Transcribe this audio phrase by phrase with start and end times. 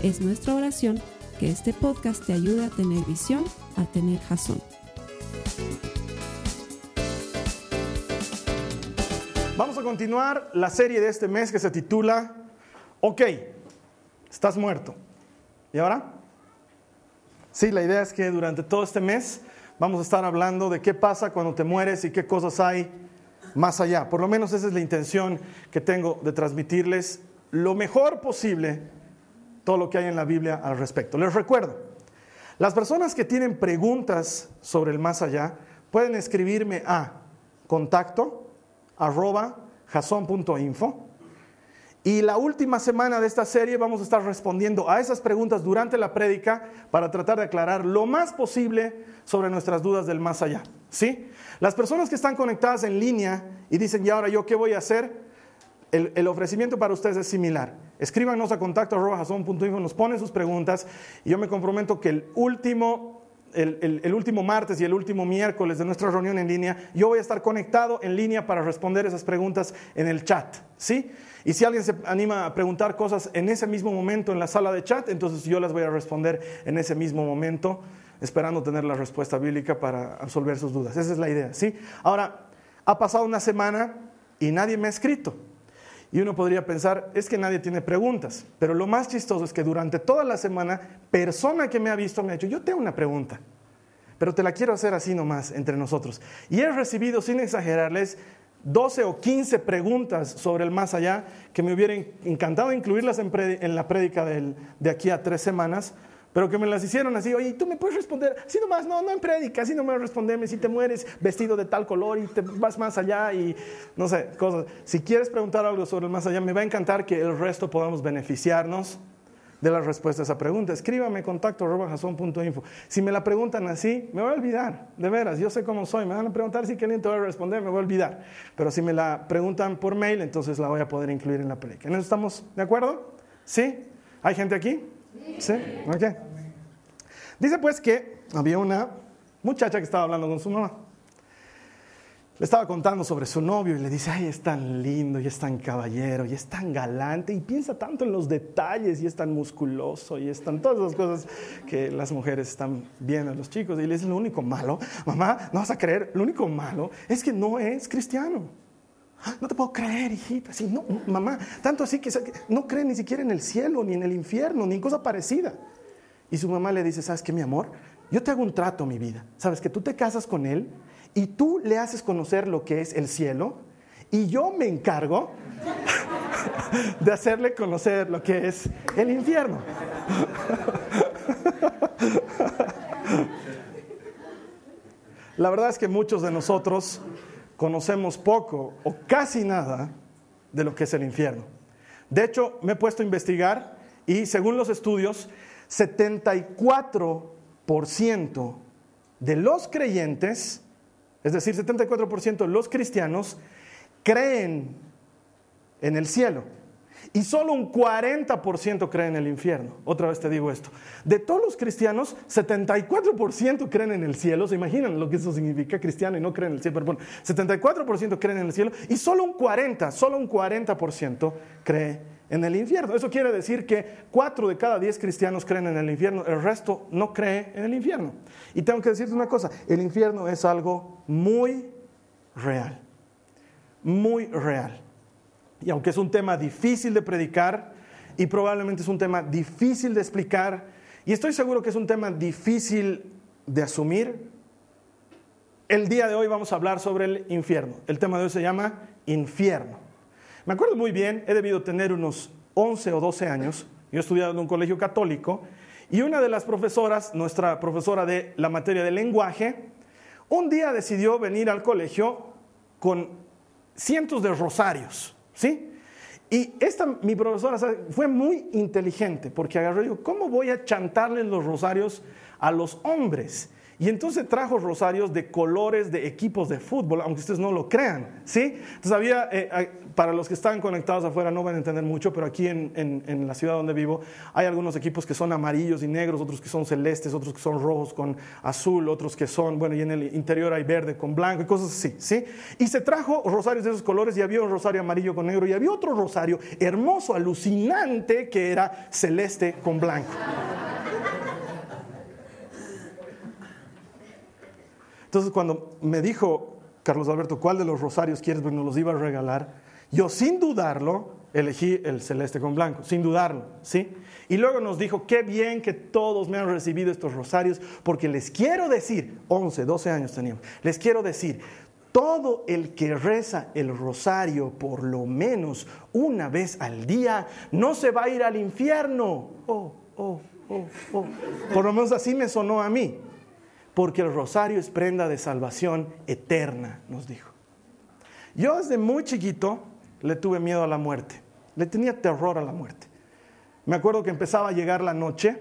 [0.00, 1.02] Es nuestra oración
[1.40, 3.44] que este podcast te ayude a tener visión,
[3.76, 4.62] a tener jazón.
[9.56, 12.32] Vamos a continuar la serie de este mes que se titula
[13.00, 13.22] Ok,
[14.30, 14.94] estás muerto.
[15.72, 16.12] ¿Y ahora?
[17.50, 19.40] Sí, la idea es que durante todo este mes
[19.80, 22.88] vamos a estar hablando de qué pasa cuando te mueres y qué cosas hay
[23.56, 24.08] más allá.
[24.08, 25.40] Por lo menos esa es la intención
[25.72, 28.96] que tengo de transmitirles lo mejor posible
[29.64, 31.18] todo lo que hay en la Biblia al respecto.
[31.18, 31.76] Les recuerdo,
[32.58, 35.54] las personas que tienen preguntas sobre el más allá
[35.90, 37.12] pueden escribirme a
[37.66, 38.50] contacto
[39.86, 41.08] jason.info.
[42.04, 45.98] Y la última semana de esta serie vamos a estar respondiendo a esas preguntas durante
[45.98, 50.62] la prédica para tratar de aclarar lo más posible sobre nuestras dudas del más allá.
[50.90, 51.28] ¿Sí?
[51.60, 54.78] Las personas que están conectadas en línea y dicen, ¿y ahora yo qué voy a
[54.78, 55.28] hacer?
[55.90, 57.74] El, ofrecimiento para ustedes es similar.
[57.98, 60.86] Escríbanos a contacto arroba jason.info, nos ponen sus preguntas
[61.24, 63.18] y yo me comprometo que el último
[63.54, 67.22] el, último martes y el último miércoles de nuestra reunión en línea, yo voy a
[67.22, 71.10] estar conectado en línea para responder esas preguntas en el chat, ¿sí?
[71.44, 74.72] Y si alguien se anima a preguntar cosas en ese mismo momento en la sala
[74.72, 77.80] de chat, entonces yo las voy a responder en ese mismo momento,
[78.20, 80.96] esperando tener la respuesta bíblica para absolver sus dudas.
[80.96, 81.74] Esa es la idea, ¿sí?
[82.02, 82.48] Ahora,
[82.84, 83.94] ha pasado una semana
[84.40, 85.34] y nadie me ha escrito.
[86.10, 89.62] Y uno podría pensar, es que nadie tiene preguntas, pero lo más chistoso es que
[89.62, 92.94] durante toda la semana, persona que me ha visto me ha dicho, yo tengo una
[92.94, 93.40] pregunta,
[94.16, 96.20] pero te la quiero hacer así nomás entre nosotros.
[96.48, 98.16] Y he recibido, sin exagerarles,
[98.64, 101.94] 12 o 15 preguntas sobre el más allá que me hubiera
[102.24, 105.94] encantado incluirlas en, la prédica de aquí a tres semanas,
[106.38, 109.10] pero que me las hicieron así, oye, tú me puedes responder, así nomás, no, no
[109.10, 112.42] en prédica, así no me responderme, si te mueres vestido de tal color y te
[112.42, 113.56] vas más allá y
[113.96, 114.66] no sé, cosas.
[114.84, 117.68] Si quieres preguntar algo sobre el más allá, me va a encantar que el resto
[117.68, 119.00] podamos beneficiarnos
[119.60, 120.72] de la respuesta a esa pregunta.
[120.72, 121.66] Escríbame contacto.
[122.86, 126.06] Si me la preguntan así, me voy a olvidar, de veras, yo sé cómo soy,
[126.06, 128.22] me van a preguntar si alguien te va a responder, me voy a olvidar.
[128.54, 131.56] Pero si me la preguntan por mail, entonces la voy a poder incluir en la
[131.58, 131.88] prédica.
[131.88, 133.16] ¿En eso estamos de acuerdo?
[133.44, 133.88] ¿Sí?
[134.22, 134.84] ¿Hay gente aquí?
[135.38, 135.54] ¿Sí?
[135.88, 136.27] Ok.
[137.38, 138.88] Dice pues que había una
[139.42, 140.72] muchacha que estaba hablando con su mamá.
[142.38, 145.40] Le estaba contando sobre su novio y le dice, ay, es tan lindo y es
[145.40, 149.32] tan caballero y es tan galante y piensa tanto en los detalles y es tan
[149.32, 151.26] musculoso y están todas las cosas
[151.66, 153.76] que las mujeres están viendo en los chicos.
[153.80, 157.24] Y le dice, lo único malo, mamá, no vas a creer, lo único malo es
[157.24, 158.42] que no es cristiano.
[159.40, 160.52] No te puedo creer, hijita.
[160.52, 162.10] Sí, no, mamá, tanto así que
[162.48, 165.54] no cree ni siquiera en el cielo, ni en el infierno, ni en cosa parecida.
[166.30, 167.70] Y su mamá le dice, ¿sabes qué, mi amor?
[168.10, 169.24] Yo te hago un trato, mi vida.
[169.36, 170.70] Sabes que tú te casas con él
[171.14, 173.58] y tú le haces conocer lo que es el cielo
[174.10, 175.30] y yo me encargo
[177.00, 179.58] de hacerle conocer lo que es el infierno.
[185.36, 187.00] La verdad es que muchos de nosotros
[187.56, 189.90] conocemos poco o casi nada
[190.52, 191.44] de lo que es el infierno.
[192.10, 195.28] De hecho, me he puesto a investigar y según los estudios,
[195.68, 198.56] 74%
[199.20, 200.62] de los creyentes,
[201.24, 203.38] es decir, 74% de los cristianos,
[204.02, 204.76] creen
[205.80, 206.44] en el cielo.
[207.12, 209.76] Y solo un 40% creen en el infierno.
[209.84, 210.70] Otra vez te digo esto.
[211.04, 214.46] De todos los cristianos, 74% creen en el cielo.
[214.46, 216.74] ¿Se imaginan lo que eso significa cristiano y no creen en el cielo?
[216.74, 221.32] Pero bueno, 74% creen en el cielo y solo un 40, solo un 40%
[221.64, 222.94] cree en el infierno.
[222.94, 226.86] Eso quiere decir que 4 de cada 10 cristianos creen en el infierno, el resto
[226.90, 228.12] no cree en el infierno.
[228.54, 231.66] Y tengo que decirte una cosa, el infierno es algo muy
[232.36, 232.80] real,
[233.82, 234.80] muy real.
[235.60, 237.72] Y aunque es un tema difícil de predicar
[238.16, 240.66] y probablemente es un tema difícil de explicar,
[241.04, 243.12] y estoy seguro que es un tema difícil
[243.46, 244.28] de asumir,
[245.68, 247.76] el día de hoy vamos a hablar sobre el infierno.
[247.86, 249.87] El tema de hoy se llama infierno.
[250.46, 254.32] Me acuerdo muy bien, he debido tener unos 11 o 12 años, yo he estudiado
[254.32, 255.42] en un colegio católico,
[255.90, 259.70] y una de las profesoras, nuestra profesora de la materia de lenguaje,
[260.28, 262.34] un día decidió venir al colegio
[262.78, 263.08] con
[263.74, 265.70] cientos de rosarios ¿sí?
[266.30, 267.58] Y esta, mi profesora
[267.90, 272.02] fue muy inteligente porque agarró y dijo, ¿cómo voy a chantarles los rosarios
[272.38, 273.50] a los hombres?
[273.80, 278.22] Y entonces trajo rosarios de colores de equipos de fútbol, aunque ustedes no lo crean,
[278.24, 278.58] ¿sí?
[278.58, 282.26] Entonces había, eh, para los que están conectados afuera no van a entender mucho, pero
[282.26, 284.00] aquí en, en, la ciudad donde vivo
[284.34, 287.62] hay algunos equipos que son amarillos y negros, otros que son celestes, otros que son
[287.62, 291.42] rojos con azul, otros que son, bueno, y en el interior hay verde con blanco
[291.42, 292.24] y cosas así, ¿sí?
[292.58, 295.52] Y se trajo rosarios de esos colores y había un rosario amarillo con negro y
[295.52, 300.10] había otro rosario hermoso, alucinante, que era celeste con blanco.
[305.08, 308.42] Entonces cuando me dijo Carlos Alberto, ¿cuál de los rosarios quieres?
[308.42, 309.54] Porque nos los iba a regalar.
[309.90, 313.88] Yo sin dudarlo elegí el celeste con blanco, sin dudarlo, ¿sí?
[314.28, 318.30] Y luego nos dijo, qué bien que todos me han recibido estos rosarios, porque les
[318.30, 321.40] quiero decir, 11, 12 años teníamos, les quiero decir,
[321.90, 327.92] todo el que reza el rosario por lo menos una vez al día, no se
[327.92, 329.30] va a ir al infierno.
[329.46, 330.20] Oh, oh,
[330.50, 331.06] oh, oh.
[331.54, 332.98] Por lo menos así me sonó a mí
[333.78, 337.30] porque el rosario es prenda de salvación eterna, nos dijo.
[338.34, 339.62] Yo desde muy chiquito
[340.00, 341.22] le tuve miedo a la muerte,
[341.54, 342.88] le tenía terror a la muerte.
[343.66, 345.38] Me acuerdo que empezaba a llegar la noche,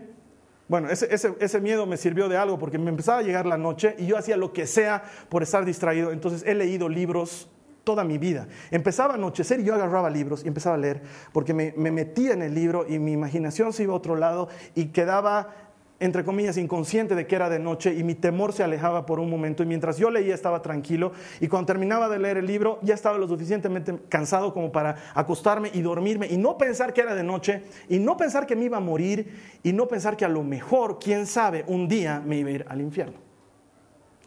[0.68, 3.95] bueno, ese, ese, miedo me sirvió de algo porque me empezaba a llegar la noche
[3.98, 6.12] y yo hacía lo que sea por estar distraído.
[6.12, 7.50] Entonces he leído libros
[7.84, 8.48] toda mi vida.
[8.69, 11.01] Empezaba a anochecer y yo agarraba libros y empezaba a leer
[11.34, 14.48] porque me, me metía en el libro y mi imaginación se iba a otro lado
[14.75, 15.67] y quedaba
[16.00, 19.30] entre comillas, inconsciente de que era de noche y mi temor se alejaba por un
[19.30, 22.94] momento y mientras yo leía estaba tranquilo y cuando terminaba de leer el libro ya
[22.94, 27.24] estaba lo suficientemente cansado como para acostarme y dormirme y no pensar que era de
[27.24, 30.44] noche y no pensar que me iba a morir y no pensar que a lo
[30.44, 33.18] mejor, quién sabe, un día me iba a ir al infierno.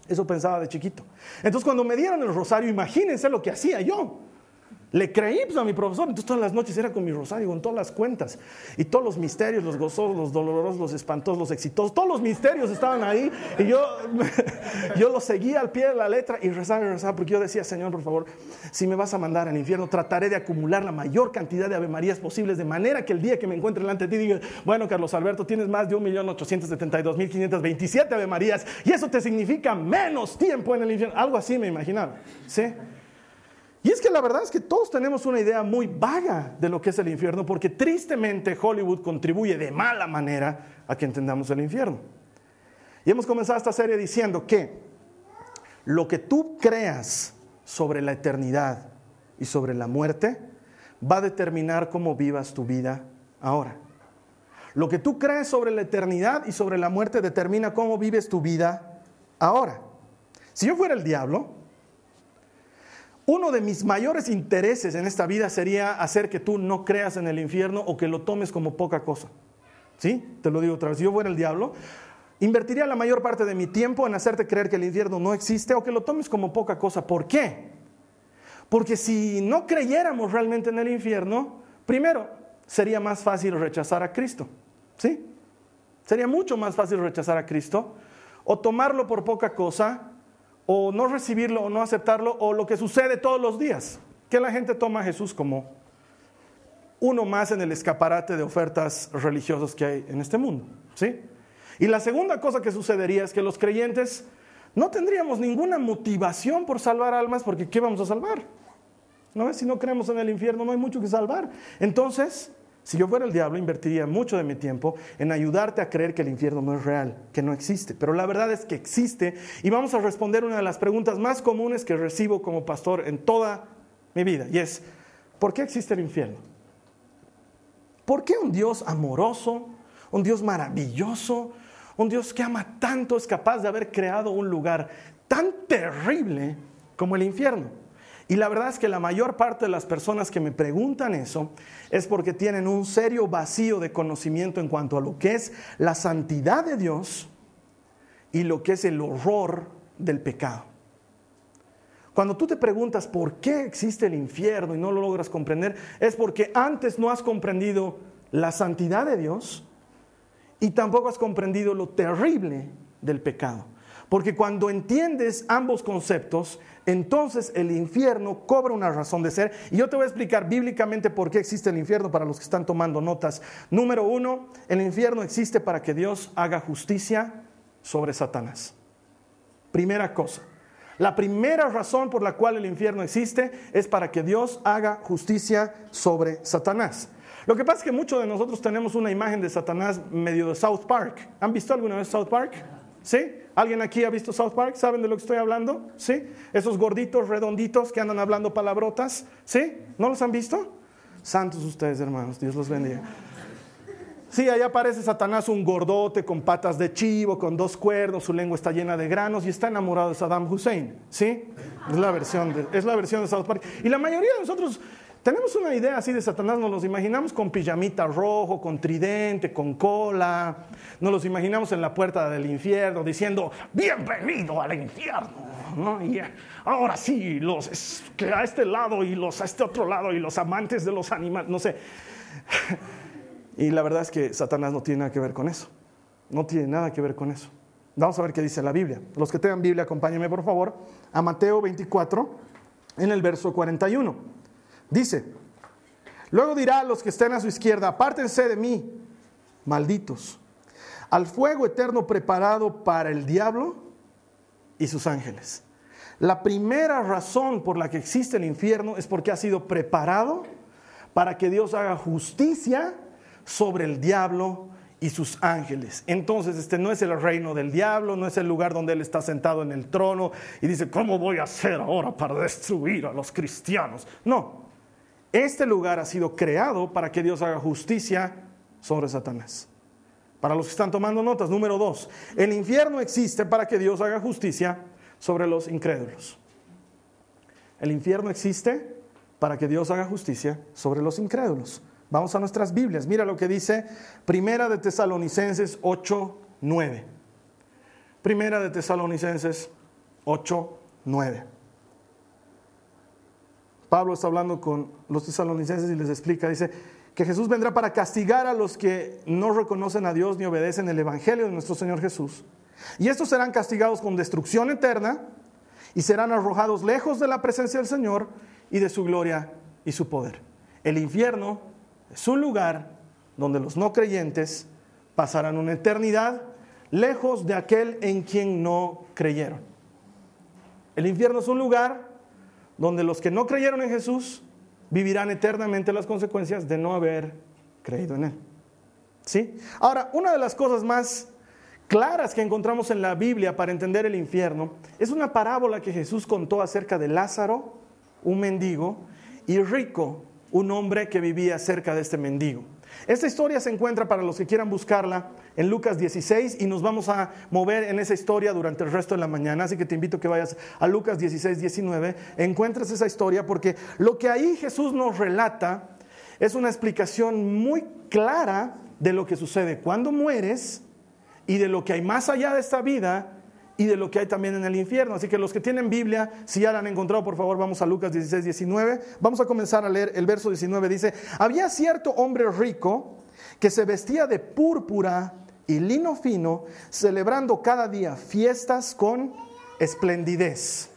[0.08, 1.04] Eso pensaba de chiquito.
[1.38, 4.29] Entonces cuando me dieron el rosario, imagínense lo que hacía yo.
[4.92, 7.62] Le creí pues, a mi profesor, entonces todas las noches era con mi rosario, con
[7.62, 8.40] todas las cuentas.
[8.76, 12.70] Y todos los misterios, los gozosos, los dolorosos, los espantosos, los exitosos, todos los misterios
[12.70, 13.30] estaban ahí.
[13.58, 13.80] Y yo,
[14.96, 17.62] yo los seguía al pie de la letra y rezaba y rezaba, porque yo decía,
[17.62, 18.24] Señor, por favor,
[18.72, 21.86] si me vas a mandar al infierno, trataré de acumular la mayor cantidad de Ave
[21.86, 24.88] Marías posibles, de manera que el día que me encuentre delante de ti diga, bueno,
[24.88, 30.82] Carlos Alberto, tienes más de 1.872.527 Ave Marías, y eso te significa menos tiempo en
[30.82, 31.16] el infierno.
[31.16, 32.16] Algo así me imaginaba.
[32.48, 32.74] ¿Sí?
[33.82, 36.82] Y es que la verdad es que todos tenemos una idea muy vaga de lo
[36.82, 41.60] que es el infierno, porque tristemente Hollywood contribuye de mala manera a que entendamos el
[41.60, 41.98] infierno.
[43.04, 44.78] Y hemos comenzado esta serie diciendo que
[45.86, 47.34] lo que tú creas
[47.64, 48.88] sobre la eternidad
[49.38, 50.38] y sobre la muerte
[51.02, 53.04] va a determinar cómo vivas tu vida
[53.40, 53.78] ahora.
[54.74, 58.42] Lo que tú crees sobre la eternidad y sobre la muerte determina cómo vives tu
[58.42, 59.00] vida
[59.38, 59.80] ahora.
[60.52, 61.59] Si yo fuera el diablo,
[63.30, 67.28] uno de mis mayores intereses en esta vida sería hacer que tú no creas en
[67.28, 69.28] el infierno o que lo tomes como poca cosa.
[69.98, 70.38] ¿Sí?
[70.42, 70.98] Te lo digo otra vez.
[70.98, 71.74] Si yo fuera el diablo,
[72.40, 75.74] invertiría la mayor parte de mi tiempo en hacerte creer que el infierno no existe
[75.74, 77.06] o que lo tomes como poca cosa.
[77.06, 77.70] ¿Por qué?
[78.68, 82.28] Porque si no creyéramos realmente en el infierno, primero,
[82.66, 84.48] sería más fácil rechazar a Cristo.
[84.96, 85.24] ¿Sí?
[86.04, 87.94] Sería mucho más fácil rechazar a Cristo
[88.42, 90.09] o tomarlo por poca cosa
[90.72, 94.52] o no recibirlo o no aceptarlo, o lo que sucede todos los días, que la
[94.52, 95.68] gente toma a Jesús como
[97.00, 100.66] uno más en el escaparate de ofertas religiosas que hay en este mundo.
[100.94, 101.22] ¿sí?
[101.80, 104.28] Y la segunda cosa que sucedería es que los creyentes
[104.76, 108.44] no tendríamos ninguna motivación por salvar almas, porque ¿qué vamos a salvar?
[109.34, 111.50] ¿No Si no creemos en el infierno, no hay mucho que salvar.
[111.80, 112.52] Entonces,
[112.90, 116.22] si yo fuera el diablo, invertiría mucho de mi tiempo en ayudarte a creer que
[116.22, 117.94] el infierno no es real, que no existe.
[117.94, 121.40] Pero la verdad es que existe y vamos a responder una de las preguntas más
[121.40, 123.66] comunes que recibo como pastor en toda
[124.12, 124.48] mi vida.
[124.50, 124.82] Y es,
[125.38, 126.38] ¿por qué existe el infierno?
[128.04, 129.68] ¿Por qué un Dios amoroso,
[130.10, 131.52] un Dios maravilloso,
[131.96, 134.88] un Dios que ama tanto es capaz de haber creado un lugar
[135.28, 136.56] tan terrible
[136.96, 137.70] como el infierno?
[138.30, 141.50] Y la verdad es que la mayor parte de las personas que me preguntan eso
[141.90, 145.96] es porque tienen un serio vacío de conocimiento en cuanto a lo que es la
[145.96, 147.28] santidad de Dios
[148.30, 150.62] y lo que es el horror del pecado.
[152.14, 156.14] Cuando tú te preguntas por qué existe el infierno y no lo logras comprender, es
[156.14, 157.98] porque antes no has comprendido
[158.30, 159.66] la santidad de Dios
[160.60, 162.70] y tampoco has comprendido lo terrible
[163.02, 163.66] del pecado.
[164.08, 169.52] Porque cuando entiendes ambos conceptos, entonces el infierno cobra una razón de ser.
[169.70, 172.44] Y yo te voy a explicar bíblicamente por qué existe el infierno para los que
[172.44, 173.42] están tomando notas.
[173.70, 177.44] Número uno, el infierno existe para que Dios haga justicia
[177.82, 178.74] sobre Satanás.
[179.72, 180.42] Primera cosa.
[180.98, 185.74] La primera razón por la cual el infierno existe es para que Dios haga justicia
[185.90, 187.08] sobre Satanás.
[187.46, 190.54] Lo que pasa es que muchos de nosotros tenemos una imagen de Satanás medio de
[190.54, 191.26] South Park.
[191.40, 192.52] ¿Han visto alguna vez South Park?
[193.02, 193.32] ¿Sí?
[193.54, 194.76] ¿Alguien aquí ha visto South Park?
[194.76, 195.88] ¿Saben de lo que estoy hablando?
[195.96, 196.22] ¿Sí?
[196.52, 199.26] Esos gorditos, redonditos que andan hablando palabrotas.
[199.44, 199.78] ¿Sí?
[199.98, 200.76] ¿No los han visto?
[201.22, 202.38] Santos ustedes, hermanos.
[202.38, 203.02] Dios los bendiga.
[204.30, 208.54] Sí, ahí aparece Satanás, un gordote con patas de chivo, con dos cuernos, su lengua
[208.54, 210.94] está llena de granos y está enamorado de Saddam Hussein.
[211.08, 211.52] ¿Sí?
[211.90, 213.62] Es la versión es la versión de South Park.
[213.82, 214.80] Y la mayoría de nosotros
[215.22, 219.74] tenemos una idea así de Satanás, nos los imaginamos con pijamita rojo, con tridente, con
[219.74, 220.56] cola,
[221.00, 226.00] nos los imaginamos en la puerta del infierno diciendo, bienvenido al infierno.
[226.02, 226.20] Y
[226.64, 230.38] ahora sí, los que a este lado y los a este otro lado y los
[230.38, 231.76] amantes de los animales, no sé.
[233.56, 235.68] Y la verdad es que Satanás no tiene nada que ver con eso.
[236.30, 237.50] No tiene nada que ver con eso.
[237.94, 239.00] Vamos a ver qué dice la Biblia.
[239.16, 240.74] Los que tengan Biblia, acompáñenme por favor
[241.12, 242.38] a Mateo 24
[242.96, 244.39] en el verso 41.
[244.90, 245.24] Dice,
[246.30, 248.90] luego dirá a los que estén a su izquierda, apártense de mí,
[249.64, 250.38] malditos,
[251.10, 253.76] al fuego eterno preparado para el diablo
[254.78, 255.62] y sus ángeles.
[256.18, 260.42] La primera razón por la que existe el infierno es porque ha sido preparado
[261.14, 262.94] para que Dios haga justicia
[263.44, 264.68] sobre el diablo
[265.00, 266.04] y sus ángeles.
[266.06, 269.22] Entonces, este no es el reino del diablo, no es el lugar donde él está
[269.22, 270.30] sentado en el trono
[270.60, 274.06] y dice, ¿cómo voy a hacer ahora para destruir a los cristianos?
[274.24, 274.69] No,
[275.32, 278.34] este lugar ha sido creado para que Dios haga justicia
[278.80, 279.68] sobre Satanás.
[280.40, 284.20] Para los que están tomando notas, número dos, el infierno existe para que Dios haga
[284.20, 284.78] justicia
[285.18, 286.38] sobre los incrédulos.
[287.78, 288.96] El infierno existe
[289.38, 291.82] para que Dios haga justicia sobre los incrédulos.
[292.10, 293.06] Vamos a nuestras Biblias.
[293.06, 293.86] Mira lo que dice
[294.24, 297.04] Primera de Tesalonicenses 8, 9.
[298.22, 299.70] Primera de Tesalonicenses
[300.24, 301.59] 8, 9.
[303.90, 306.70] Pablo está hablando con los tesalonicenses y les explica, dice,
[307.14, 310.98] que Jesús vendrá para castigar a los que no reconocen a Dios ni obedecen el
[310.98, 312.44] Evangelio de nuestro Señor Jesús.
[312.98, 315.20] Y estos serán castigados con destrucción eterna
[315.94, 318.28] y serán arrojados lejos de la presencia del Señor
[318.70, 319.52] y de su gloria
[319.84, 320.40] y su poder.
[320.84, 321.60] El infierno
[322.12, 322.92] es un lugar
[323.36, 324.66] donde los no creyentes
[325.16, 326.42] pasarán una eternidad
[326.92, 329.60] lejos de aquel en quien no creyeron.
[330.94, 332.09] El infierno es un lugar
[332.80, 334.42] donde los que no creyeron en Jesús
[334.88, 337.34] vivirán eternamente las consecuencias de no haber
[337.82, 338.32] creído en Él.
[339.20, 339.58] ¿Sí?
[339.78, 341.28] Ahora, una de las cosas más
[341.88, 346.26] claras que encontramos en la Biblia para entender el infierno es una parábola que Jesús
[346.26, 347.74] contó acerca de Lázaro,
[348.22, 349.06] un mendigo,
[349.46, 352.64] y Rico, un hombre que vivía cerca de este mendigo.
[353.06, 357.08] Esta historia se encuentra para los que quieran buscarla en Lucas 16 y nos vamos
[357.08, 360.18] a mover en esa historia durante el resto de la mañana, así que te invito
[360.18, 364.92] a que vayas a Lucas 16, 19, encuentres esa historia porque lo que ahí Jesús
[364.92, 365.96] nos relata
[366.38, 370.82] es una explicación muy clara de lo que sucede cuando mueres
[371.46, 373.39] y de lo que hay más allá de esta vida
[373.80, 375.14] y de lo que hay también en el infierno.
[375.14, 377.86] Así que los que tienen Biblia, si ya la han encontrado, por favor, vamos a
[377.86, 379.00] Lucas 16, 19.
[379.20, 380.86] Vamos a comenzar a leer el verso 19.
[380.86, 383.24] Dice, había cierto hombre rico
[383.58, 385.32] que se vestía de púrpura
[385.66, 389.32] y lino fino, celebrando cada día fiestas con
[389.78, 390.89] esplendidez.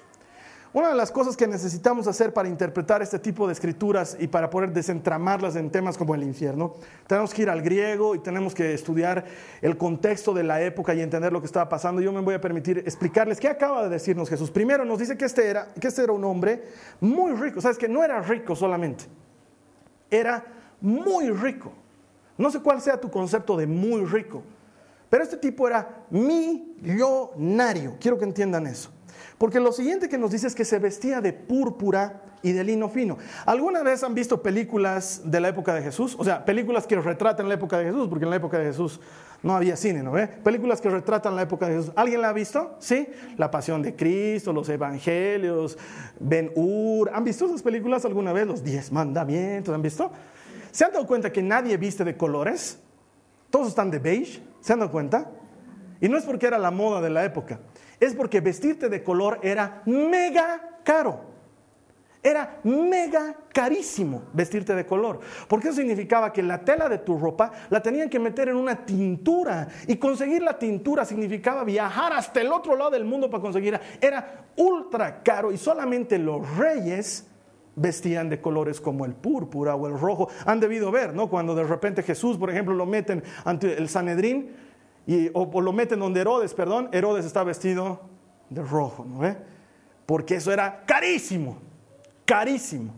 [0.74, 4.50] Una de las cosas que necesitamos hacer para interpretar este tipo de escrituras y para
[4.50, 6.74] poder desentramarlas en temas como el infierno,
[7.06, 9.24] tenemos que ir al griego y tenemos que estudiar
[9.62, 12.02] el contexto de la época y entender lo que estaba pasando.
[12.02, 14.50] Yo me voy a permitir explicarles qué acaba de decirnos Jesús.
[14.50, 16.64] Primero nos dice que este era, que este era un hombre
[17.00, 17.62] muy rico.
[17.62, 19.06] Sabes que no era rico solamente,
[20.10, 20.44] era
[20.82, 21.72] muy rico.
[22.36, 24.42] No sé cuál sea tu concepto de muy rico,
[25.08, 27.96] pero este tipo era millonario.
[28.00, 28.90] Quiero que entiendan eso.
[29.38, 32.90] Porque lo siguiente que nos dice es que se vestía de púrpura y de lino
[32.90, 33.18] fino.
[33.46, 36.16] ¿Alguna vez han visto películas de la época de Jesús?
[36.20, 39.00] O sea, películas que retratan la época de Jesús, porque en la época de Jesús
[39.42, 40.28] no había cine, ¿no ve?
[40.28, 41.94] Películas que retratan la época de Jesús.
[41.96, 42.76] ¿Alguien la ha visto?
[42.80, 43.08] ¿Sí?
[43.38, 45.78] La Pasión de Cristo, los Evangelios,
[46.20, 47.10] Ben Hur.
[47.14, 48.46] ¿Han visto esas películas alguna vez?
[48.46, 50.12] Los Diez Mandamientos, ¿han visto?
[50.72, 52.80] ¿Se han dado cuenta que nadie viste de colores?
[53.50, 54.42] Todos están de beige.
[54.60, 55.30] ¿Se han dado cuenta?
[56.02, 57.60] Y no es porque era la moda de la época
[58.04, 61.34] es porque vestirte de color era mega caro.
[62.26, 65.20] Era mega carísimo vestirte de color,
[65.50, 68.86] porque eso significaba que la tela de tu ropa la tenían que meter en una
[68.86, 73.82] tintura y conseguir la tintura significaba viajar hasta el otro lado del mundo para conseguirla.
[74.00, 77.28] Era ultra caro y solamente los reyes
[77.76, 80.30] vestían de colores como el púrpura o el rojo.
[80.46, 81.30] Han debido ver, ¿no?
[81.30, 84.52] Cuando de repente Jesús, por ejemplo, lo meten ante el Sanedrín,
[85.06, 88.02] y, o, lo meten donde Herodes, perdón, Herodes está vestido
[88.50, 89.38] de rojo, ¿no ve?
[90.06, 91.58] porque eso era carísimo,
[92.26, 92.94] carísimo.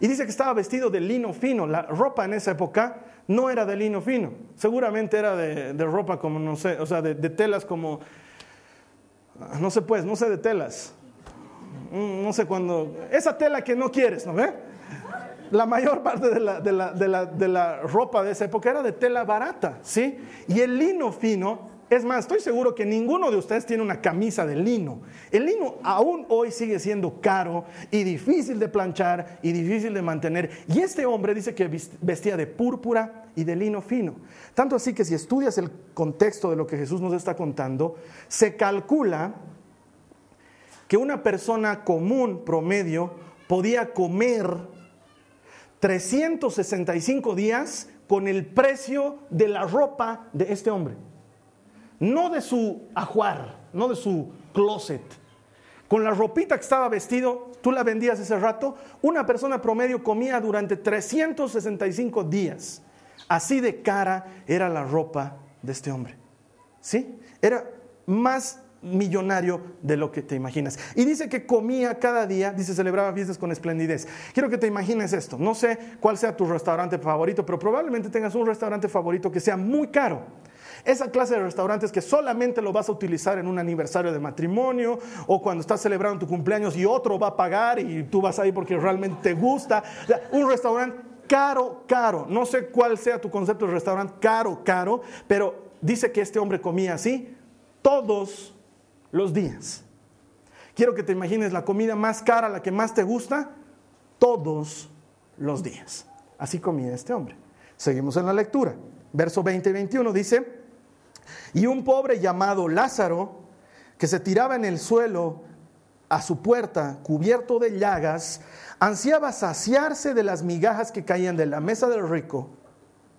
[0.00, 1.66] Y dice que estaba vestido de lino fino.
[1.66, 6.38] La ropa en esa época no era de lino fino, seguramente era de, ropa como,
[6.38, 8.00] no sé, o sea, de, telas como,
[9.60, 10.94] no sé pues, no sé de telas.
[11.90, 14.52] Mm, no sé cuándo, esa tela que no quieres, ¿no ve?
[15.50, 18.70] La mayor parte de la, de, la, de, la, de la ropa de esa época
[18.70, 20.18] era de tela barata, ¿sí?
[20.48, 24.44] Y el lino fino es más, estoy seguro que ninguno de ustedes tiene una camisa
[24.44, 25.02] de lino.
[25.30, 30.50] El lino aún hoy sigue siendo caro y difícil de planchar y difícil de mantener.
[30.66, 34.16] Y este hombre dice que vestía de púrpura y de lino fino.
[34.54, 38.56] Tanto así que si estudias el contexto de lo que Jesús nos está contando, se
[38.56, 39.34] calcula
[40.88, 43.12] que una persona común, promedio,
[43.46, 44.56] podía comer
[45.80, 50.96] 365 días con el precio de la ropa de este hombre
[51.98, 55.02] no de su ajuar, no de su closet.
[55.88, 60.40] Con la ropita que estaba vestido, tú la vendías ese rato, una persona promedio comía
[60.40, 62.82] durante 365 días.
[63.28, 66.16] Así de cara era la ropa de este hombre.
[66.80, 67.18] ¿Sí?
[67.40, 67.68] Era
[68.06, 70.78] más millonario de lo que te imaginas.
[70.94, 74.06] Y dice que comía cada día, dice celebraba fiestas con esplendidez.
[74.32, 75.38] Quiero que te imagines esto.
[75.38, 79.56] No sé cuál sea tu restaurante favorito, pero probablemente tengas un restaurante favorito que sea
[79.56, 80.22] muy caro.
[80.84, 84.98] Esa clase de restaurantes que solamente lo vas a utilizar en un aniversario de matrimonio
[85.26, 88.52] o cuando estás celebrando tu cumpleaños y otro va a pagar y tú vas ahí
[88.52, 89.82] porque realmente te gusta.
[90.30, 92.26] un restaurante caro, caro.
[92.28, 96.60] No sé cuál sea tu concepto de restaurante caro, caro, pero dice que este hombre
[96.60, 97.34] comía así
[97.82, 98.55] todos
[99.16, 99.82] los días.
[100.74, 103.50] Quiero que te imagines la comida más cara, la que más te gusta,
[104.18, 104.90] todos
[105.38, 106.06] los días.
[106.38, 107.36] Así comía este hombre.
[107.76, 108.74] Seguimos en la lectura.
[109.12, 110.60] Verso 20 y 21 dice,
[111.54, 113.40] y un pobre llamado Lázaro,
[113.98, 115.44] que se tiraba en el suelo
[116.08, 118.42] a su puerta, cubierto de llagas,
[118.78, 122.50] ansiaba saciarse de las migajas que caían de la mesa del rico.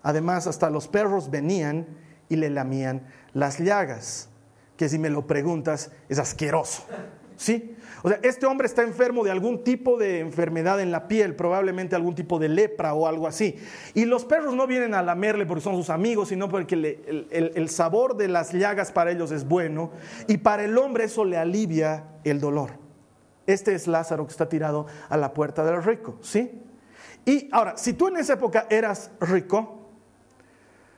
[0.03, 1.87] Además, hasta los perros venían
[2.29, 4.29] y le lamían las llagas,
[4.77, 6.85] que si me lo preguntas es asqueroso.
[7.35, 7.75] ¿Sí?
[8.01, 11.95] O sea, este hombre está enfermo de algún tipo de enfermedad en la piel, probablemente
[11.95, 13.57] algún tipo de lepra o algo así.
[13.93, 17.69] Y los perros no vienen a lamerle porque son sus amigos, sino porque el, el
[17.69, 19.91] sabor de las llagas para ellos es bueno.
[20.27, 22.71] Y para el hombre eso le alivia el dolor.
[23.45, 26.51] Este es Lázaro que está tirado a la puerta del rico, ¿sí?
[27.25, 29.89] Y ahora, si tú en esa época eras rico,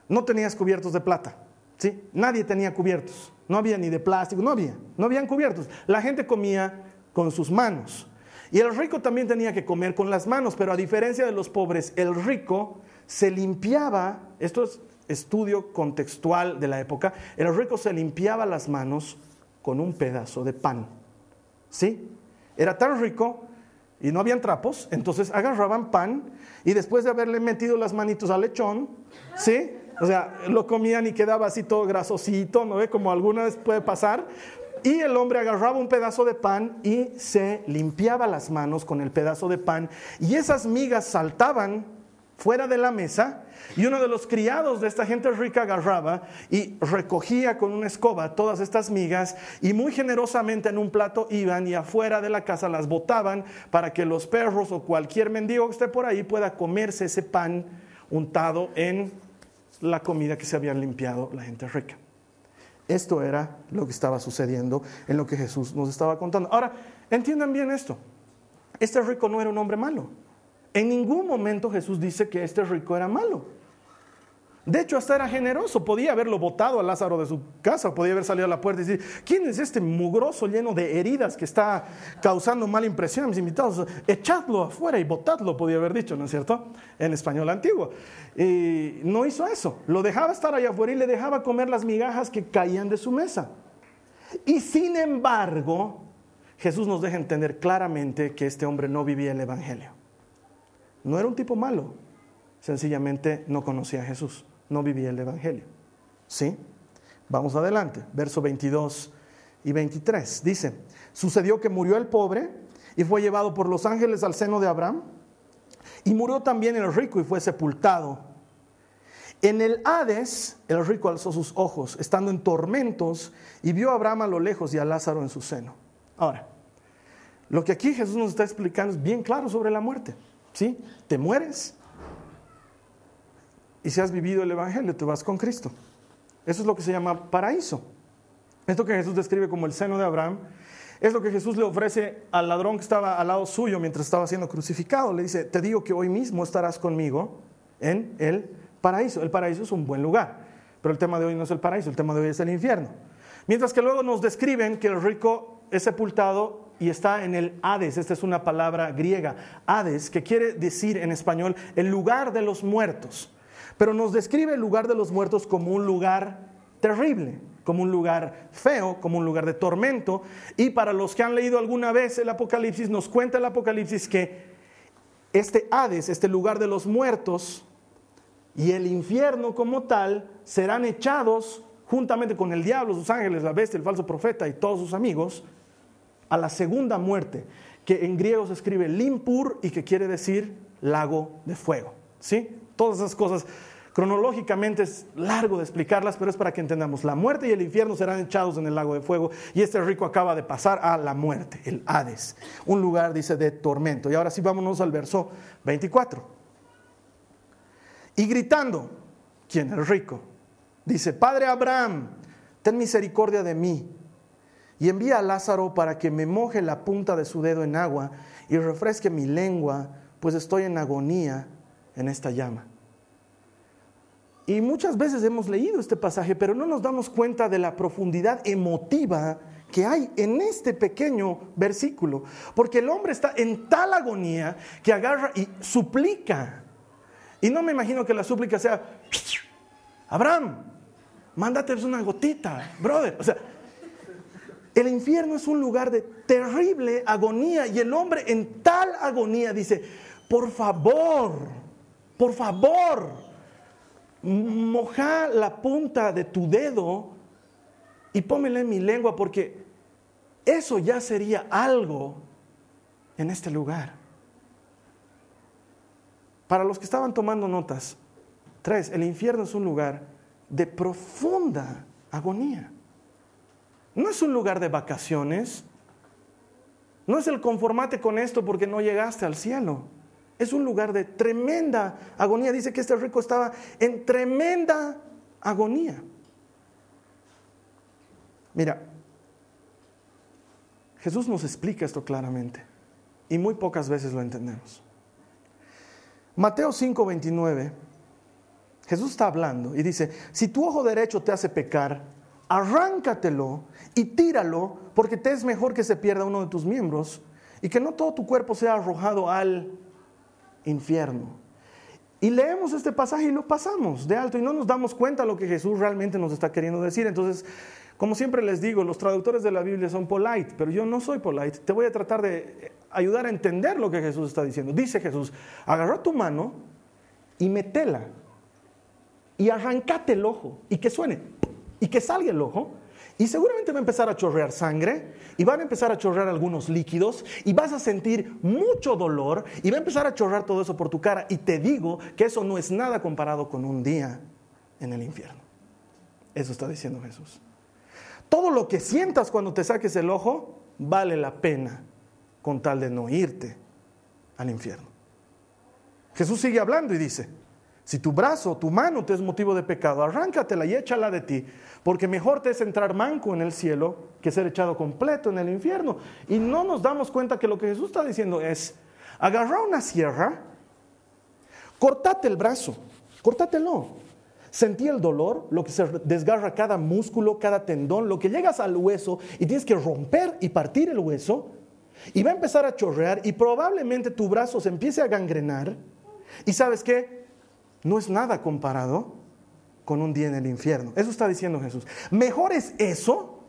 [0.08, 1.36] no tenías cubiertos de plata,
[1.78, 2.08] ¿sí?
[2.12, 3.32] Nadie tenía cubiertos.
[3.50, 5.68] No había ni de plástico, no había, no habían cubiertos.
[5.88, 8.06] La gente comía con sus manos.
[8.52, 11.48] Y el rico también tenía que comer con las manos, pero a diferencia de los
[11.48, 17.92] pobres, el rico se limpiaba, esto es estudio contextual de la época, el rico se
[17.92, 19.18] limpiaba las manos
[19.62, 20.86] con un pedazo de pan.
[21.70, 22.08] ¿Sí?
[22.56, 23.46] Era tan rico
[24.00, 26.30] y no habían trapos, entonces agarraban pan
[26.64, 28.90] y después de haberle metido las manitos al lechón,
[29.36, 29.72] ¿sí?
[30.00, 32.88] O sea, lo comían y quedaba así todo grasosito, ¿no ve?
[32.88, 34.26] Como alguna vez puede pasar.
[34.82, 39.10] Y el hombre agarraba un pedazo de pan y se limpiaba las manos con el
[39.10, 39.90] pedazo de pan.
[40.18, 41.84] Y esas migas saltaban
[42.40, 43.44] fuera de la mesa.
[43.76, 48.34] Y uno de los criados de esta gente rica agarraba y recogía con una escoba
[48.34, 52.70] todas estas migas y muy generosamente en un plato iban y afuera de la casa
[52.70, 57.04] las botaban para que los perros o cualquier mendigo que esté por ahí pueda comerse
[57.04, 57.66] ese pan
[58.10, 59.12] untado en
[59.80, 61.96] la comida que se habían limpiado la gente rica.
[62.88, 66.52] Esto era lo que estaba sucediendo en lo que Jesús nos estaba contando.
[66.52, 66.72] Ahora,
[67.08, 67.96] entiendan bien esto.
[68.80, 70.10] Este rico no era un hombre malo.
[70.74, 73.59] En ningún momento Jesús dice que este rico era malo.
[74.66, 75.84] De hecho, hasta era generoso.
[75.84, 78.84] Podía haberlo botado a Lázaro de su casa, podía haber salido a la puerta y
[78.84, 81.84] decir, ¿quién es este mugroso lleno de heridas que está
[82.20, 83.86] causando mala impresión a mis invitados?
[84.06, 86.68] Echadlo afuera y botadlo, podía haber dicho, ¿no es cierto?
[86.98, 87.90] En español antiguo.
[88.36, 89.78] Y no hizo eso.
[89.86, 93.10] Lo dejaba estar allá afuera y le dejaba comer las migajas que caían de su
[93.10, 93.50] mesa.
[94.44, 96.02] Y sin embargo,
[96.58, 99.92] Jesús nos deja entender claramente que este hombre no vivía el Evangelio.
[101.02, 101.94] No era un tipo malo,
[102.60, 105.64] sencillamente no conocía a Jesús no vivía el Evangelio.
[106.26, 106.56] ¿Sí?
[107.28, 109.12] Vamos adelante, verso 22
[109.64, 110.42] y 23.
[110.42, 110.74] Dice,
[111.12, 112.50] sucedió que murió el pobre
[112.96, 115.02] y fue llevado por los ángeles al seno de Abraham.
[116.04, 118.30] Y murió también el rico y fue sepultado.
[119.42, 124.22] En el Hades, el rico alzó sus ojos, estando en tormentos, y vio a Abraham
[124.22, 125.74] a lo lejos y a Lázaro en su seno.
[126.16, 126.46] Ahora,
[127.48, 130.14] lo que aquí Jesús nos está explicando es bien claro sobre la muerte.
[130.52, 130.78] ¿Sí?
[131.06, 131.74] Te mueres
[133.82, 135.70] y si has vivido el Evangelio, te vas con Cristo.
[136.46, 137.82] Eso es lo que se llama paraíso.
[138.66, 140.38] Esto que Jesús describe como el seno de Abraham
[141.00, 144.26] Es lo que Jesús le ofrece al ladrón que estaba al lado suyo mientras estaba
[144.26, 145.12] siendo crucificado.
[145.14, 147.40] Le dice, te digo que hoy mismo estarás conmigo
[147.80, 148.50] en el
[148.82, 149.22] paraíso.
[149.22, 150.40] El paraíso es un buen lugar,
[150.82, 152.50] pero el tema de hoy no es el paraíso, el tema de hoy es el
[152.50, 152.90] infierno.
[153.46, 157.96] Mientras que luego nos describen que el rico es sepultado y está en el Hades.
[157.96, 162.62] Esta es una palabra griega, Hades, que quiere decir en español el lugar de los
[162.62, 163.32] muertos.
[163.80, 168.48] Pero nos describe el lugar de los muertos como un lugar terrible como un lugar
[168.50, 170.22] feo, como un lugar de tormento.
[170.56, 174.50] Y para los que han leído alguna vez el Apocalipsis, nos cuenta el Apocalipsis que
[175.32, 177.64] este Hades, este lugar de los muertos,
[178.56, 183.78] y el infierno como tal serán echados juntamente con el diablo, sus ángeles, la bestia,
[183.78, 185.44] el falso profeta y todos sus amigos,
[186.28, 187.44] a la segunda muerte,
[187.84, 191.94] que en griego se escribe limpur y que quiere decir lago de fuego.
[192.18, 192.56] ¿Sí?
[192.74, 193.46] Todas esas cosas
[193.92, 197.02] Cronológicamente es largo de explicarlas, pero es para que entendamos.
[197.02, 200.04] La muerte y el infierno serán echados en el lago de fuego y este rico
[200.04, 204.10] acaba de pasar a la muerte, el Hades, un lugar, dice, de tormento.
[204.10, 205.30] Y ahora sí vámonos al verso
[205.64, 206.24] 24.
[208.16, 208.90] Y gritando,
[209.48, 209.72] ¿quién?
[209.72, 210.20] El rico.
[210.84, 212.10] Dice, Padre Abraham,
[212.62, 213.96] ten misericordia de mí
[214.78, 218.12] y envía a Lázaro para que me moje la punta de su dedo en agua
[218.48, 221.48] y refresque mi lengua, pues estoy en agonía
[221.96, 222.69] en esta llama.
[224.50, 228.40] Y muchas veces hemos leído este pasaje, pero no nos damos cuenta de la profundidad
[228.44, 229.38] emotiva
[229.70, 232.24] que hay en este pequeño versículo.
[232.56, 236.64] Porque el hombre está en tal agonía que agarra y suplica.
[237.40, 238.82] Y no me imagino que la súplica sea,
[240.08, 240.64] Abraham,
[241.36, 243.18] mándate una gotita, brother.
[243.20, 243.36] O sea,
[244.74, 249.80] el infierno es un lugar de terrible agonía y el hombre en tal agonía dice,
[250.28, 251.38] por favor,
[252.16, 253.29] por favor,
[254.22, 257.10] moja la punta de tu dedo
[258.12, 259.64] y pómela en mi lengua porque
[260.44, 262.16] eso ya sería algo
[263.16, 263.94] en este lugar.
[266.48, 267.96] Para los que estaban tomando notas,
[268.62, 270.02] tres, el infierno es un lugar
[270.48, 272.72] de profunda agonía.
[273.94, 275.64] No es un lugar de vacaciones.
[277.06, 279.84] No es el conformate con esto porque no llegaste al cielo.
[280.40, 282.50] Es un lugar de tremenda agonía.
[282.50, 284.96] Dice que este rico estaba en tremenda
[285.38, 286.02] agonía.
[288.54, 288.82] Mira,
[291.00, 292.64] Jesús nos explica esto claramente
[293.28, 294.82] y muy pocas veces lo entendemos.
[296.36, 297.72] Mateo 5:29,
[298.86, 302.02] Jesús está hablando y dice, si tu ojo derecho te hace pecar,
[302.48, 307.20] arráncatelo y tíralo porque te es mejor que se pierda uno de tus miembros
[307.60, 309.78] y que no todo tu cuerpo sea arrojado al
[310.64, 311.38] infierno.
[312.20, 315.26] Y leemos este pasaje y lo pasamos de alto y no nos damos cuenta de
[315.26, 317.06] lo que Jesús realmente nos está queriendo decir.
[317.06, 317.46] Entonces,
[317.96, 321.18] como siempre les digo, los traductores de la Biblia son polite, pero yo no soy
[321.18, 321.58] polite.
[321.58, 324.72] Te voy a tratar de ayudar a entender lo que Jesús está diciendo.
[324.72, 325.32] Dice Jesús,
[325.64, 326.52] agarra tu mano
[327.38, 328.06] y metela
[329.38, 331.20] y arrancate el ojo y que suene
[331.80, 332.74] y que salga el ojo
[333.20, 336.70] y seguramente va a empezar a chorrear sangre y van a empezar a chorrear algunos
[336.70, 340.74] líquidos y vas a sentir mucho dolor y va a empezar a chorrear todo eso
[340.74, 341.26] por tu cara.
[341.28, 344.22] Y te digo que eso no es nada comparado con un día
[344.80, 345.42] en el infierno.
[346.34, 347.42] Eso está diciendo Jesús.
[348.30, 351.82] Todo lo que sientas cuando te saques el ojo vale la pena
[352.40, 353.54] con tal de no irte
[354.38, 354.88] al infierno.
[356.14, 357.28] Jesús sigue hablando y dice,
[357.84, 361.46] si tu brazo, tu mano te es motivo de pecado, arráncatela y échala de ti,
[361.82, 365.48] porque mejor te es entrar manco en el cielo que ser echado completo en el
[365.48, 365.98] infierno.
[366.28, 368.74] Y no nos damos cuenta que lo que Jesús está diciendo es,
[369.18, 370.40] agarra una sierra,
[371.78, 372.76] cortate el brazo,
[373.22, 374.00] cortátelo.
[374.50, 378.76] Sentí el dolor, lo que se desgarra cada músculo, cada tendón, lo que llegas al
[378.76, 381.52] hueso y tienes que romper y partir el hueso
[382.14, 385.76] y va a empezar a chorrear y probablemente tu brazo se empiece a gangrenar.
[386.44, 387.26] ¿Y sabes qué?
[387.82, 389.14] No es nada comparado
[389.84, 390.92] con un día en el infierno.
[390.96, 391.86] Eso está diciendo Jesús.
[392.10, 393.40] Mejor es eso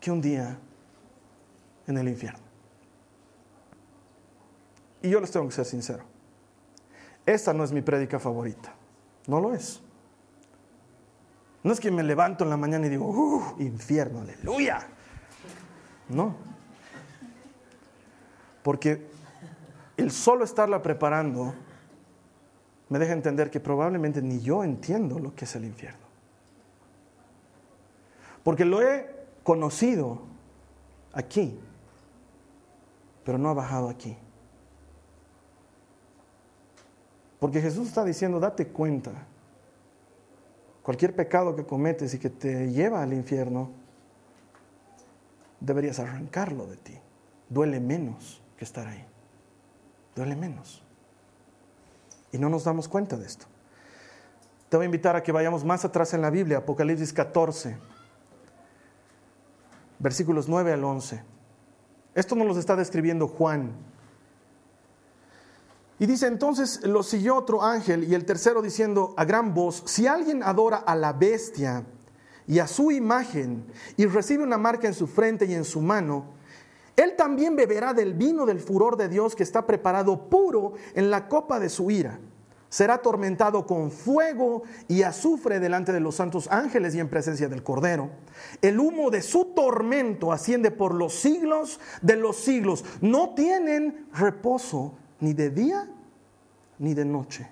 [0.00, 0.58] que un día
[1.86, 2.40] en el infierno.
[5.02, 6.04] Y yo les tengo que ser sincero.
[7.26, 8.74] Esta no es mi prédica favorita.
[9.26, 9.80] No lo es.
[11.62, 13.56] No es que me levanto en la mañana y digo, ¡uh!
[13.58, 14.86] Infierno, aleluya.
[16.08, 16.34] No.
[18.62, 19.06] Porque
[19.96, 21.54] el solo estarla preparando
[22.94, 26.06] me deja entender que probablemente ni yo entiendo lo que es el infierno.
[28.44, 29.10] Porque lo he
[29.42, 30.20] conocido
[31.12, 31.58] aquí,
[33.24, 34.16] pero no ha bajado aquí.
[37.40, 39.10] Porque Jesús está diciendo, date cuenta,
[40.84, 43.72] cualquier pecado que cometes y que te lleva al infierno,
[45.58, 46.96] deberías arrancarlo de ti.
[47.48, 49.04] Duele menos que estar ahí.
[50.14, 50.83] Duele menos.
[52.34, 53.46] Y no nos damos cuenta de esto.
[54.68, 57.76] Te voy a invitar a que vayamos más atrás en la Biblia, Apocalipsis 14,
[60.00, 61.22] versículos 9 al 11.
[62.12, 63.70] Esto nos lo está describiendo Juan.
[66.00, 70.08] Y dice entonces, lo siguió otro ángel y el tercero diciendo a gran voz, si
[70.08, 71.84] alguien adora a la bestia
[72.48, 73.64] y a su imagen
[73.96, 76.34] y recibe una marca en su frente y en su mano,
[76.96, 81.28] él también beberá del vino del furor de Dios que está preparado puro en la
[81.28, 82.20] copa de su ira.
[82.68, 87.62] Será atormentado con fuego y azufre delante de los santos ángeles y en presencia del
[87.62, 88.10] Cordero.
[88.62, 92.84] El humo de su tormento asciende por los siglos de los siglos.
[93.00, 95.88] No tienen reposo ni de día
[96.78, 97.48] ni de noche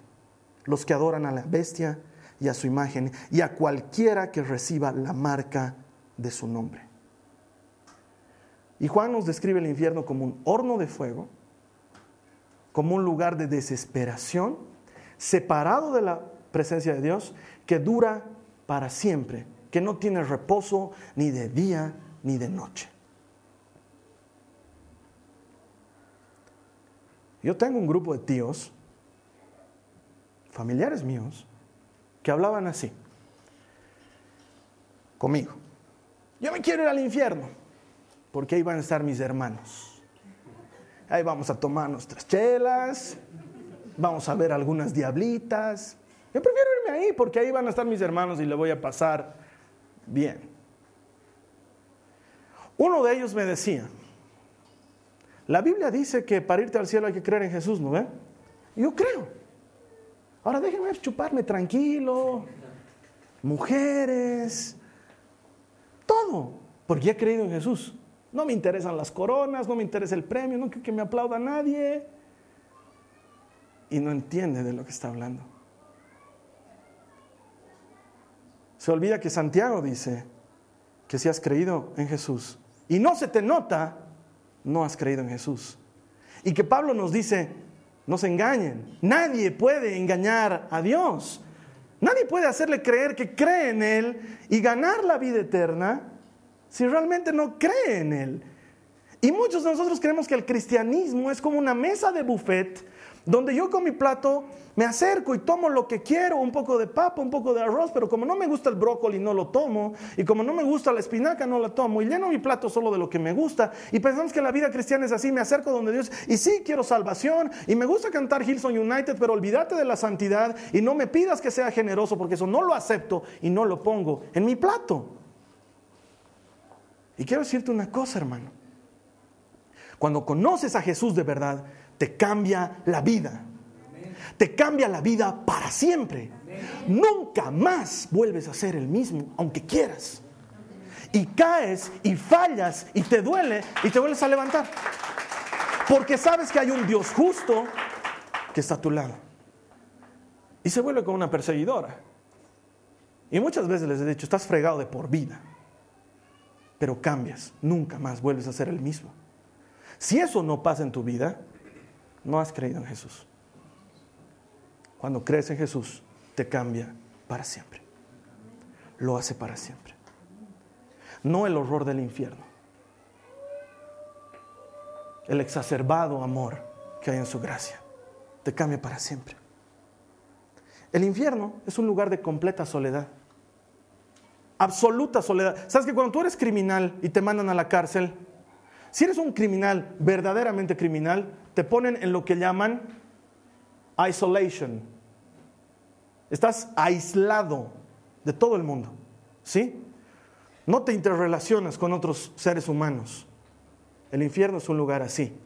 [0.65, 2.01] los que adoran a la bestia
[2.41, 5.77] y a su imagen y a cualquiera que reciba la marca
[6.17, 6.92] de su nombre.
[8.83, 11.29] Y Juan nos describe el infierno como un horno de fuego,
[12.73, 14.59] como un lugar de desesperación,
[15.19, 17.33] separado de la presencia de Dios,
[17.65, 18.25] que dura
[18.67, 22.89] para siempre, que no tiene reposo ni de día ni de noche.
[27.41, 28.73] Yo tengo un grupo de tíos,
[30.51, 31.47] familiares míos,
[32.21, 32.91] que hablaban así,
[35.19, 35.53] conmigo.
[36.41, 37.62] Yo me quiero ir al infierno,
[38.33, 40.03] porque ahí van a estar mis hermanos.
[41.09, 43.19] Ahí vamos a tomar nuestras chelas,
[43.97, 45.97] vamos a ver algunas diablitas.
[46.33, 48.81] Yo prefiero irme ahí, porque ahí van a estar mis hermanos y le voy a
[48.81, 49.35] pasar
[50.07, 50.41] bien.
[52.79, 53.87] Uno de ellos me decía,
[55.47, 58.07] la Biblia dice que para irte al cielo hay que creer en Jesús, ¿no ve?
[58.75, 59.29] Yo creo.
[60.43, 62.47] Ahora déjenme chuparme tranquilo.
[63.43, 64.77] Mujeres.
[66.07, 66.55] Todo.
[66.87, 67.95] Porque he creído en Jesús.
[68.33, 71.39] No me interesan las coronas, no me interesa el premio, no quiero que me aplauda
[71.39, 72.07] nadie.
[73.91, 75.43] Y no entiende de lo que está hablando.
[78.79, 80.25] Se olvida que Santiago dice
[81.07, 83.99] que si has creído en Jesús y no se te nota,
[84.65, 85.79] no has creído en Jesús.
[86.43, 87.51] Y que Pablo nos dice,
[88.07, 91.45] no se engañen, nadie puede engañar a Dios.
[92.01, 96.12] Nadie puede hacerle creer que cree en Él y ganar la vida eterna
[96.73, 98.43] si realmente no cree en Él.
[99.21, 102.83] Y muchos de nosotros creemos que el cristianismo es como una mesa de buffet
[103.27, 106.87] donde yo con mi plato me acerco y tomo lo que quiero, un poco de
[106.87, 109.93] papa, un poco de arroz, pero como no me gusta el brócoli no lo tomo,
[110.17, 112.91] y como no me gusta la espinaca no la tomo, y lleno mi plato solo
[112.91, 115.71] de lo que me gusta, y pensamos que la vida cristiana es así, me acerco
[115.71, 119.85] donde Dios, y sí quiero salvación, y me gusta cantar Hillsong United, pero olvídate de
[119.85, 123.51] la santidad, y no me pidas que sea generoso, porque eso no lo acepto y
[123.51, 125.22] no lo pongo en mi plato.
[127.17, 128.51] Y quiero decirte una cosa, hermano.
[129.99, 131.65] Cuando conoces a Jesús de verdad,
[131.99, 133.45] te cambia la vida.
[134.37, 136.31] Te cambia la vida para siempre.
[136.89, 140.23] Nunca más vuelves a ser el mismo, aunque quieras.
[141.13, 144.69] Y caes y fallas y te duele y te vuelves a levantar.
[145.89, 147.65] Porque sabes que hay un Dios justo
[148.55, 149.15] que está a tu lado.
[150.65, 152.01] Y se vuelve como una perseguidora.
[153.31, 155.41] Y muchas veces les he dicho, estás fregado de por vida.
[156.83, 159.13] Pero cambias, nunca más vuelves a ser el mismo.
[159.99, 161.41] Si eso no pasa en tu vida,
[162.25, 163.25] no has creído en Jesús.
[164.99, 166.03] Cuando crees en Jesús,
[166.35, 166.93] te cambia
[167.29, 167.83] para siempre.
[168.99, 169.95] Lo hace para siempre.
[171.23, 172.45] No el horror del infierno.
[175.29, 176.59] El exacerbado amor
[177.01, 177.79] que hay en su gracia.
[178.43, 179.37] Te cambia para siempre.
[180.91, 183.07] El infierno es un lugar de completa soledad.
[184.63, 185.57] Absoluta soledad.
[185.67, 188.15] ¿Sabes que cuando tú eres criminal y te mandan a la cárcel,
[188.93, 192.81] si eres un criminal, verdaderamente criminal, te ponen en lo que llaman
[194.09, 194.83] isolation.
[196.31, 197.73] Estás aislado
[198.23, 198.93] de todo el mundo.
[199.43, 199.83] ¿Sí?
[200.65, 203.27] No te interrelacionas con otros seres humanos.
[204.13, 205.37] El infierno es un lugar así.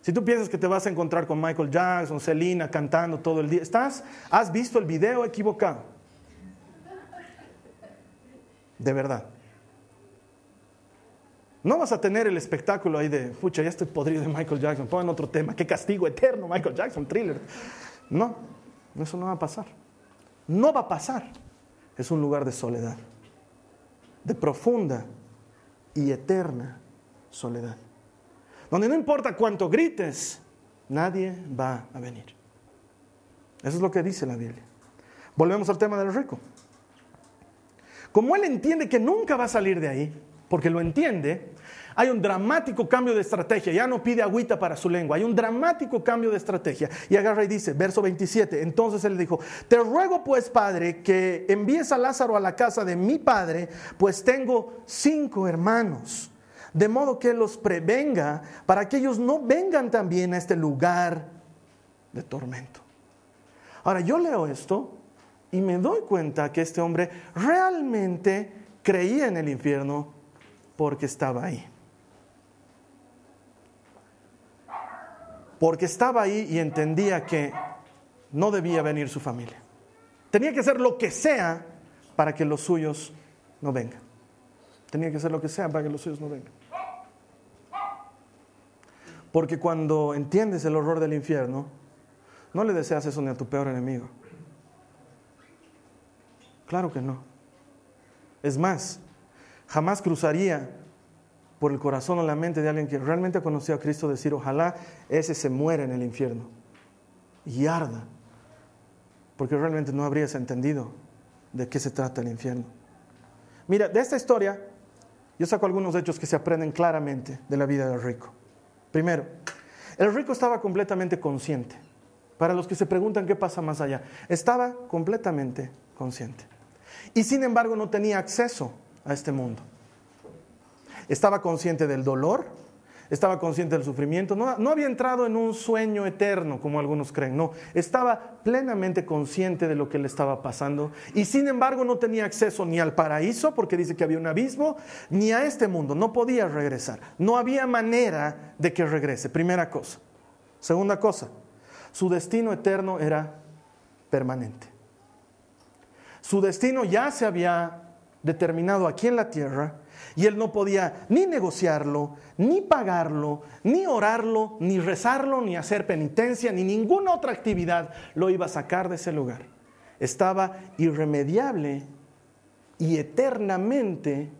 [0.00, 3.50] Si tú piensas que te vas a encontrar con Michael Jackson, Selena cantando todo el
[3.50, 5.91] día, estás, has visto el video equivocado.
[8.82, 9.26] De verdad.
[11.62, 14.88] No vas a tener el espectáculo ahí de, pucha, ya estoy podrido de Michael Jackson,
[14.88, 17.40] pongan otro tema, qué castigo eterno, Michael Jackson, thriller.
[18.10, 18.34] No,
[18.98, 19.66] eso no va a pasar.
[20.48, 21.30] No va a pasar.
[21.96, 22.96] Es un lugar de soledad,
[24.24, 25.04] de profunda
[25.94, 26.80] y eterna
[27.30, 27.76] soledad.
[28.68, 30.40] Donde no importa cuánto grites,
[30.88, 32.24] nadie va a venir.
[33.62, 34.64] Eso es lo que dice la Biblia.
[35.36, 36.40] Volvemos al tema del rico.
[38.12, 41.52] Como él entiende que nunca va a salir de ahí, porque lo entiende,
[41.94, 43.72] hay un dramático cambio de estrategia.
[43.72, 45.16] Ya no pide agüita para su lengua.
[45.16, 46.88] Hay un dramático cambio de estrategia.
[47.08, 48.62] Y agarra y dice, verso 27.
[48.62, 52.96] Entonces él dijo, te ruego pues, padre, que envíes a Lázaro a la casa de
[52.96, 56.30] mi padre, pues tengo cinco hermanos.
[56.72, 61.28] De modo que los prevenga para que ellos no vengan también a este lugar
[62.12, 62.80] de tormento.
[63.84, 65.01] Ahora yo leo esto
[65.52, 70.12] y me doy cuenta que este hombre realmente creía en el infierno
[70.76, 71.64] porque estaba ahí.
[75.62, 77.52] porque estaba ahí y entendía que
[78.32, 79.62] no debía venir su familia.
[80.28, 81.64] Tenía que hacer lo que sea
[82.16, 83.12] para que los suyos
[83.60, 84.00] no vengan.
[84.90, 86.52] Tenía que hacer lo que sea para que los suyos no vengan.
[89.30, 91.66] Porque cuando entiendes el horror del infierno,
[92.52, 94.08] no le deseas eso ni a tu peor enemigo.
[96.72, 97.18] Claro que no.
[98.42, 98.98] Es más,
[99.66, 100.70] jamás cruzaría
[101.58, 104.32] por el corazón o la mente de alguien que realmente ha conocido a Cristo, decir,
[104.32, 104.76] ojalá
[105.10, 106.48] ese se muera en el infierno
[107.44, 108.04] y arda,
[109.36, 110.92] porque realmente no habrías entendido
[111.52, 112.64] de qué se trata el infierno.
[113.68, 114.58] Mira, de esta historia
[115.38, 118.32] yo saco algunos hechos que se aprenden claramente de la vida del rico.
[118.92, 119.26] Primero,
[119.98, 121.76] el rico estaba completamente consciente.
[122.38, 126.46] Para los que se preguntan qué pasa más allá, estaba completamente consciente.
[127.14, 128.72] Y sin embargo no tenía acceso
[129.04, 129.62] a este mundo.
[131.08, 132.46] Estaba consciente del dolor,
[133.12, 137.52] estaba consciente del sufrimiento, no, había entrado en un sueño eterno como algunos creen, no,
[137.74, 142.64] estaba plenamente consciente de lo que le estaba pasando y sin embargo no tenía acceso
[142.64, 144.78] ni al paraíso porque dice que había un abismo,
[145.10, 149.98] ni a este mundo, no podía regresar, no había manera de que regrese, primera cosa.
[150.58, 151.28] Segunda cosa,
[151.92, 153.42] su destino eterno era
[154.08, 154.71] permanente.
[156.22, 157.82] Su destino ya se había
[158.22, 159.74] determinado aquí en la tierra
[160.14, 166.52] y él no podía ni negociarlo, ni pagarlo, ni orarlo, ni rezarlo, ni hacer penitencia,
[166.52, 169.46] ni ninguna otra actividad lo iba a sacar de ese lugar.
[169.98, 171.82] Estaba irremediable
[172.78, 174.30] y eternamente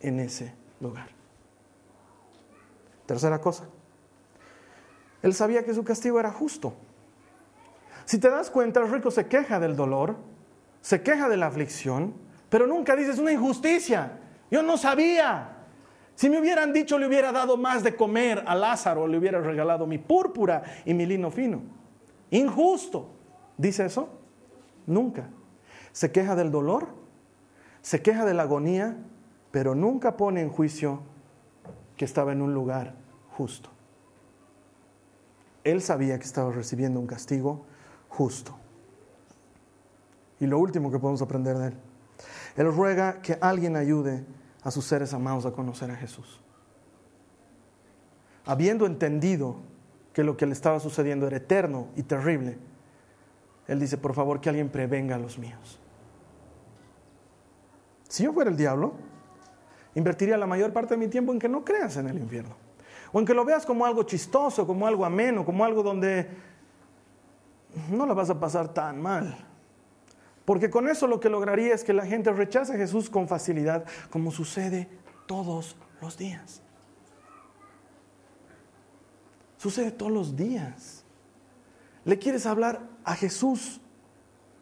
[0.00, 1.08] en ese lugar.
[3.06, 3.64] Tercera cosa,
[5.22, 6.74] él sabía que su castigo era justo.
[8.04, 10.16] Si te das cuenta, el rico se queja del dolor,
[10.84, 12.12] se queja de la aflicción,
[12.50, 14.18] pero nunca dices una injusticia.
[14.50, 15.64] Yo no sabía.
[16.14, 19.86] Si me hubieran dicho, le hubiera dado más de comer a Lázaro, le hubiera regalado
[19.86, 21.62] mi púrpura y mi lino fino.
[22.30, 23.14] Injusto.
[23.56, 24.10] ¿Dice eso?
[24.86, 25.30] Nunca.
[25.92, 26.88] Se queja del dolor,
[27.80, 28.94] se queja de la agonía,
[29.52, 31.00] pero nunca pone en juicio
[31.96, 32.94] que estaba en un lugar
[33.30, 33.70] justo.
[35.64, 37.64] Él sabía que estaba recibiendo un castigo
[38.10, 38.58] justo.
[40.44, 41.74] Y lo último que podemos aprender de él,
[42.56, 44.26] él ruega que alguien ayude
[44.62, 46.38] a sus seres amados a conocer a Jesús.
[48.44, 49.56] Habiendo entendido
[50.12, 52.58] que lo que le estaba sucediendo era eterno y terrible,
[53.66, 55.80] Él dice, por favor, que alguien prevenga a los míos.
[58.06, 58.92] Si yo fuera el diablo,
[59.94, 62.54] invertiría la mayor parte de mi tiempo en que no creas en el infierno.
[63.12, 66.28] O en que lo veas como algo chistoso, como algo ameno, como algo donde
[67.90, 69.53] no la vas a pasar tan mal.
[70.44, 73.84] Porque con eso lo que lograría es que la gente rechace a Jesús con facilidad,
[74.10, 74.88] como sucede
[75.26, 76.60] todos los días.
[79.56, 81.04] Sucede todos los días.
[82.04, 83.80] Le quieres hablar a Jesús,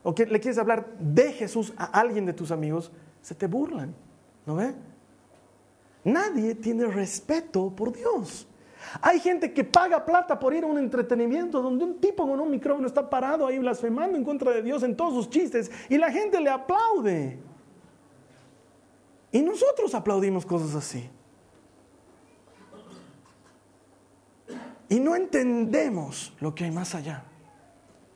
[0.05, 3.95] o que le quieres hablar de Jesús a alguien de tus amigos, se te burlan,
[4.47, 4.75] ¿no ve?
[6.05, 8.47] Nadie tiene respeto por Dios.
[9.01, 12.51] Hay gente que paga plata por ir a un entretenimiento donde un tipo con un
[12.51, 16.11] micrófono está parado ahí blasfemando en contra de Dios en todos sus chistes y la
[16.11, 17.39] gente le aplaude.
[19.31, 21.09] Y nosotros aplaudimos cosas así.
[24.89, 27.25] Y no entendemos lo que hay más allá.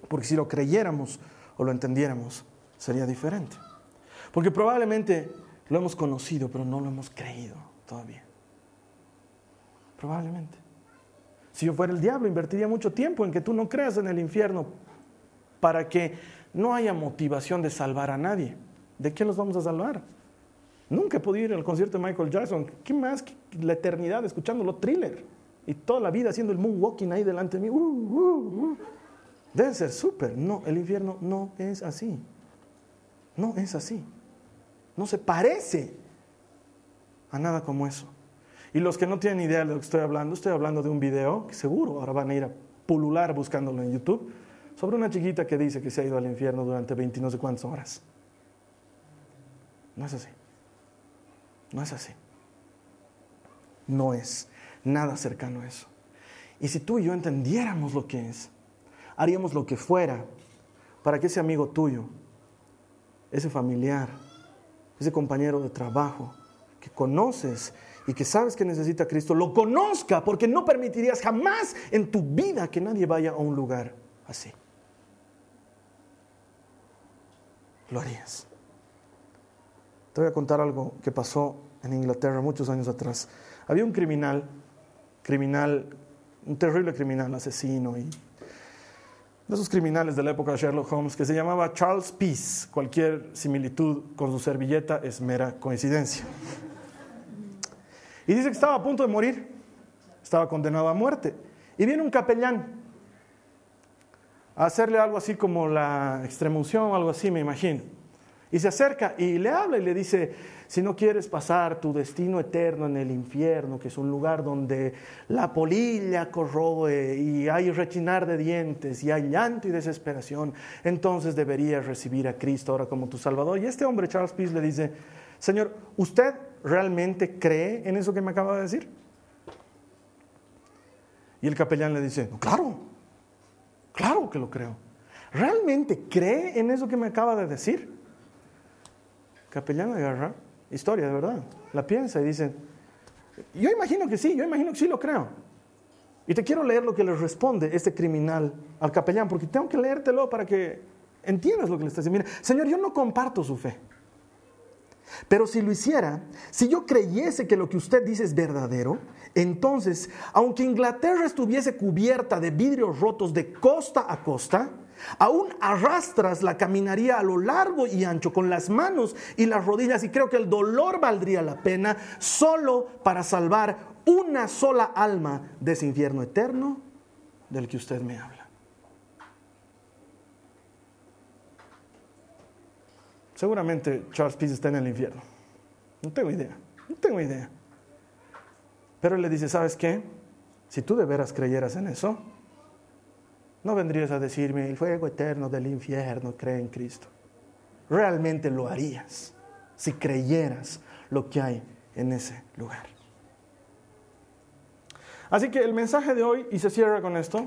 [0.08, 1.18] Porque si lo creyéramos
[1.56, 2.44] o lo entendiéramos,
[2.76, 3.56] sería diferente.
[4.30, 5.32] Porque probablemente
[5.70, 7.56] lo hemos conocido, pero no lo hemos creído
[7.86, 8.25] todavía.
[9.96, 10.58] Probablemente.
[11.52, 14.18] Si yo fuera el diablo, invertiría mucho tiempo en que tú no creas en el
[14.18, 14.66] infierno
[15.60, 16.14] para que
[16.52, 18.56] no haya motivación de salvar a nadie.
[18.98, 20.02] ¿De qué los vamos a salvar?
[20.88, 22.70] Nunca he podido ir al concierto de Michael Jackson.
[22.84, 25.24] ¿Qué más que la eternidad escuchándolo thriller?
[25.66, 27.70] Y toda la vida haciendo el moonwalking ahí delante de mí.
[27.70, 28.76] Uh, uh, uh.
[29.52, 30.36] Debe ser súper.
[30.36, 32.18] No, el infierno no es así.
[33.36, 34.04] No es así.
[34.96, 35.94] No se parece
[37.30, 38.06] a nada como eso.
[38.76, 41.00] Y los que no tienen idea de lo que estoy hablando, estoy hablando de un
[41.00, 42.50] video que seguro ahora van a ir a
[42.84, 44.30] pulular buscándolo en YouTube,
[44.74, 47.38] sobre una chiquita que dice que se ha ido al infierno durante 20 no sé
[47.38, 48.02] cuántas horas.
[49.96, 50.28] No es así.
[51.72, 52.12] No es así.
[53.86, 54.50] no es
[54.84, 55.86] nada cercano a eso.
[56.60, 58.50] Y si tú y yo entendiéramos lo que es,
[59.16, 60.26] haríamos lo que fuera
[61.02, 62.04] para que ese amigo tuyo,
[63.32, 64.10] ese familiar,
[65.00, 66.34] ese compañero de trabajo
[66.78, 67.72] que conoces
[68.06, 72.68] y que sabes que necesita Cristo, lo conozca, porque no permitirías jamás en tu vida
[72.68, 73.94] que nadie vaya a un lugar
[74.26, 74.52] así.
[77.90, 78.46] Lo harías.
[80.12, 83.28] Te voy a contar algo que pasó en Inglaterra muchos años atrás.
[83.66, 84.48] Había un criminal,
[85.22, 85.86] criminal,
[86.46, 88.08] un terrible criminal, asesino y
[89.48, 92.68] de esos criminales de la época de Sherlock Holmes que se llamaba Charles Peace.
[92.70, 96.24] Cualquier similitud con su servilleta es mera coincidencia.
[98.26, 99.48] Y dice que estaba a punto de morir,
[100.22, 101.34] estaba condenado a muerte.
[101.78, 102.80] Y viene un capellán
[104.56, 107.82] a hacerle algo así como la extremunción algo así, me imagino.
[108.50, 110.32] Y se acerca y le habla y le dice,
[110.68, 114.94] si no quieres pasar tu destino eterno en el infierno, que es un lugar donde
[115.28, 120.54] la polilla corroe y hay rechinar de dientes y hay llanto y desesperación,
[120.84, 123.58] entonces deberías recibir a Cristo ahora como tu Salvador.
[123.58, 124.92] Y este hombre, Charles Peace, le dice,
[125.38, 126.34] Señor, ¿usted
[126.66, 128.88] realmente cree en eso que me acaba de decir?
[131.40, 132.76] Y el capellán le dice, claro,
[133.92, 134.76] claro que lo creo.
[135.32, 137.94] ¿Realmente cree en eso que me acaba de decir?
[139.48, 140.34] capellán agarra,
[140.70, 141.42] historia de verdad,
[141.72, 142.52] la piensa y dice,
[143.54, 145.28] yo imagino que sí, yo imagino que sí lo creo.
[146.26, 149.78] Y te quiero leer lo que le responde este criminal al capellán, porque tengo que
[149.78, 150.82] leértelo para que
[151.22, 152.24] entiendas lo que le está diciendo.
[152.24, 153.78] Mira, Señor, yo no comparto su fe.
[155.28, 158.98] Pero si lo hiciera, si yo creyese que lo que usted dice es verdadero,
[159.34, 164.70] entonces, aunque Inglaterra estuviese cubierta de vidrios rotos de costa a costa,
[165.18, 170.02] Aún arrastras la caminaría a lo largo y ancho con las manos y las rodillas
[170.04, 175.72] y creo que el dolor valdría la pena solo para salvar una sola alma de
[175.72, 176.80] ese infierno eterno
[177.50, 178.35] del que usted me habla.
[183.36, 185.20] Seguramente Charles Peace está en el infierno.
[186.02, 186.56] No tengo idea,
[186.88, 187.48] no tengo idea.
[189.00, 190.02] Pero él le dice, ¿sabes qué?
[190.68, 192.18] Si tú de veras creyeras en eso,
[193.62, 197.08] no vendrías a decirme, el fuego eterno del infierno cree en Cristo.
[197.90, 199.34] Realmente lo harías
[199.76, 200.80] si creyeras
[201.10, 201.62] lo que hay
[201.94, 202.86] en ese lugar.
[205.28, 207.46] Así que el mensaje de hoy, y se cierra con esto,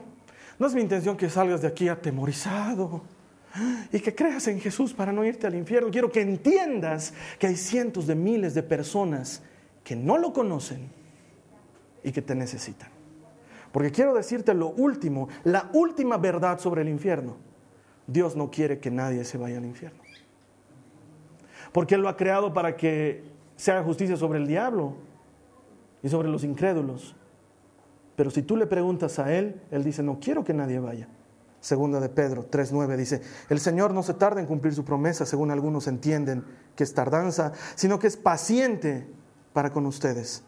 [0.59, 3.01] no es mi intención que salgas de aquí atemorizado
[3.91, 5.89] y que creas en Jesús para no irte al infierno.
[5.91, 9.41] Quiero que entiendas que hay cientos de miles de personas
[9.83, 10.89] que no lo conocen
[12.03, 12.89] y que te necesitan.
[13.71, 17.37] Porque quiero decirte lo último, la última verdad sobre el infierno.
[18.07, 19.99] Dios no quiere que nadie se vaya al infierno.
[21.71, 23.23] Porque Él lo ha creado para que
[23.55, 24.95] se haga justicia sobre el diablo
[26.01, 27.15] y sobre los incrédulos.
[28.15, 31.07] Pero si tú le preguntas a Él, Él dice, no quiero que nadie vaya.
[31.61, 35.51] Segunda de Pedro 3.9 dice, el Señor no se tarda en cumplir su promesa, según
[35.51, 36.45] algunos entienden
[36.75, 39.07] que es tardanza, sino que es paciente
[39.51, 40.43] para con ustedes,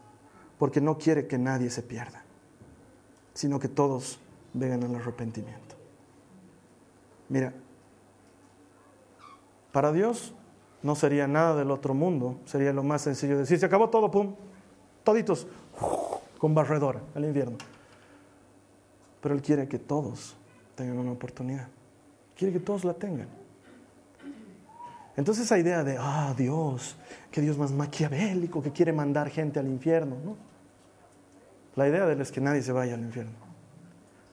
[0.58, 2.24] porque no quiere que nadie se pierda
[3.34, 4.20] sino que todos
[4.54, 5.76] vengan al arrepentimiento.
[7.30, 7.54] Mira,
[9.72, 10.34] para Dios
[10.84, 14.36] no sería nada del otro mundo, sería lo más sencillo decir, se acabó todo, pum,
[15.04, 15.48] toditos,
[16.38, 17.58] con barredora al invierno.
[19.22, 20.36] Pero Él quiere que todos
[20.76, 21.68] tengan una oportunidad,
[22.36, 23.28] quiere que todos la tengan.
[25.18, 26.96] Entonces esa idea de, ah, Dios,
[27.32, 30.36] que Dios más maquiavélico, que quiere mandar gente al infierno, ¿no?
[31.76, 33.38] La idea de él es que nadie se vaya al infierno.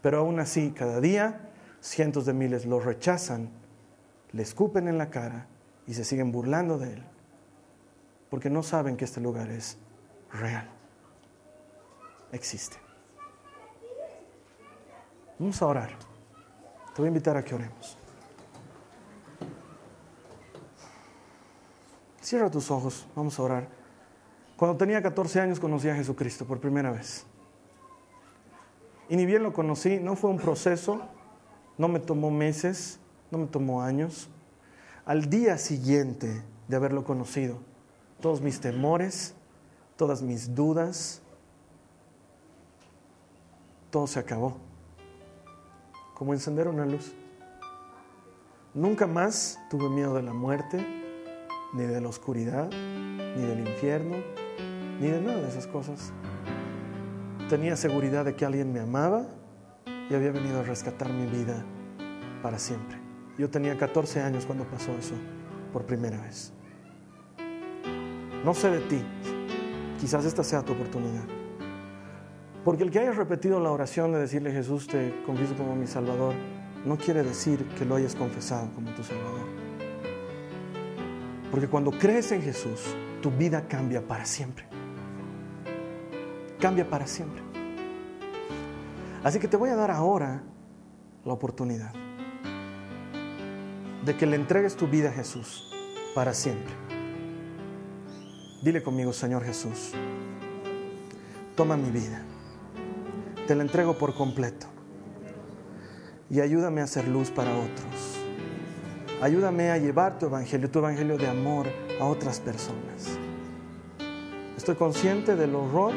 [0.03, 3.51] Pero aún así, cada día, cientos de miles lo rechazan,
[4.33, 5.47] le escupen en la cara
[5.87, 7.03] y se siguen burlando de él.
[8.31, 9.79] Porque no saben que este lugar es
[10.33, 10.69] real.
[12.33, 12.77] Existe.
[15.39, 16.08] Vamos a orar.
[16.99, 17.97] Te voy a invitar a que oremos.
[22.21, 23.69] Cierra tus ojos, vamos a orar.
[24.57, 27.25] Cuando tenía 14 años conocí a Jesucristo por primera vez.
[29.09, 31.03] Y ni bien lo conocí, no fue un proceso,
[31.77, 32.99] no me tomó meses,
[33.31, 34.29] no me tomó años.
[35.07, 37.61] Al día siguiente de haberlo conocido,
[38.21, 39.35] todos mis temores,
[39.95, 41.23] todas mis dudas,
[43.93, 44.68] todo se acabó.
[46.19, 47.13] Como encender una luz.
[48.75, 50.85] Nunca más tuve miedo de la muerte,
[51.73, 54.17] ni de la oscuridad, ni del infierno,
[55.01, 56.13] ni de nada de esas cosas.
[57.49, 59.27] Tenía seguridad de que alguien me amaba
[60.11, 61.65] y había venido a rescatar mi vida
[62.43, 62.99] para siempre.
[63.39, 65.15] Yo tenía 14 años cuando pasó eso
[65.73, 66.53] por primera vez.
[68.45, 69.03] No sé de ti,
[70.01, 71.38] quizás esta sea tu oportunidad.
[72.69, 76.35] Porque el que haya repetido la oración de decirle Jesús te confieso como mi Salvador,
[76.85, 79.47] no quiere decir que lo hayas confesado como tu Salvador.
[81.51, 84.67] Porque cuando crees en Jesús, tu vida cambia para siempre.
[86.61, 87.41] Cambia para siempre.
[89.25, 90.43] Así que te voy a dar ahora
[91.25, 91.95] la oportunidad
[94.05, 95.73] de que le entregues tu vida a Jesús
[96.15, 96.75] para siempre.
[98.63, 99.93] Dile conmigo, Señor Jesús,
[101.57, 102.28] toma mi vida,
[103.49, 104.67] te la entrego por completo
[106.29, 108.19] y ayúdame a hacer luz para otros.
[109.23, 111.67] Ayúdame a llevar tu evangelio, tu evangelio de amor
[111.99, 113.19] a otras personas.
[114.55, 115.95] Estoy consciente del horror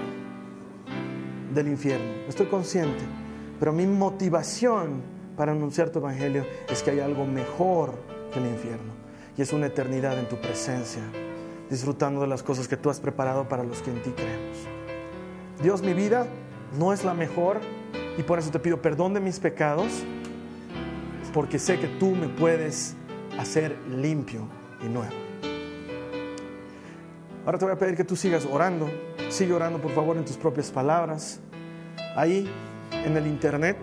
[1.54, 3.04] del infierno, estoy consciente,
[3.60, 5.02] pero mi motivación
[5.36, 7.96] para anunciar tu evangelio es que hay algo mejor
[8.32, 8.94] que el infierno
[9.38, 11.02] y es una eternidad en tu presencia,
[11.70, 14.58] disfrutando de las cosas que tú has preparado para los que en ti creemos.
[15.62, 16.28] Dios, mi vida
[16.78, 17.60] no es la mejor
[18.18, 20.04] y por eso te pido perdón de mis pecados,
[21.34, 22.96] porque sé que tú me puedes
[23.40, 24.48] hacer limpio
[24.84, 25.14] y nuevo.
[27.46, 28.90] Ahora te voy a pedir que tú sigas orando.
[29.30, 31.40] Sigue orando, por favor, en tus propias palabras.
[32.16, 32.48] Ahí,
[32.92, 33.78] en el internet.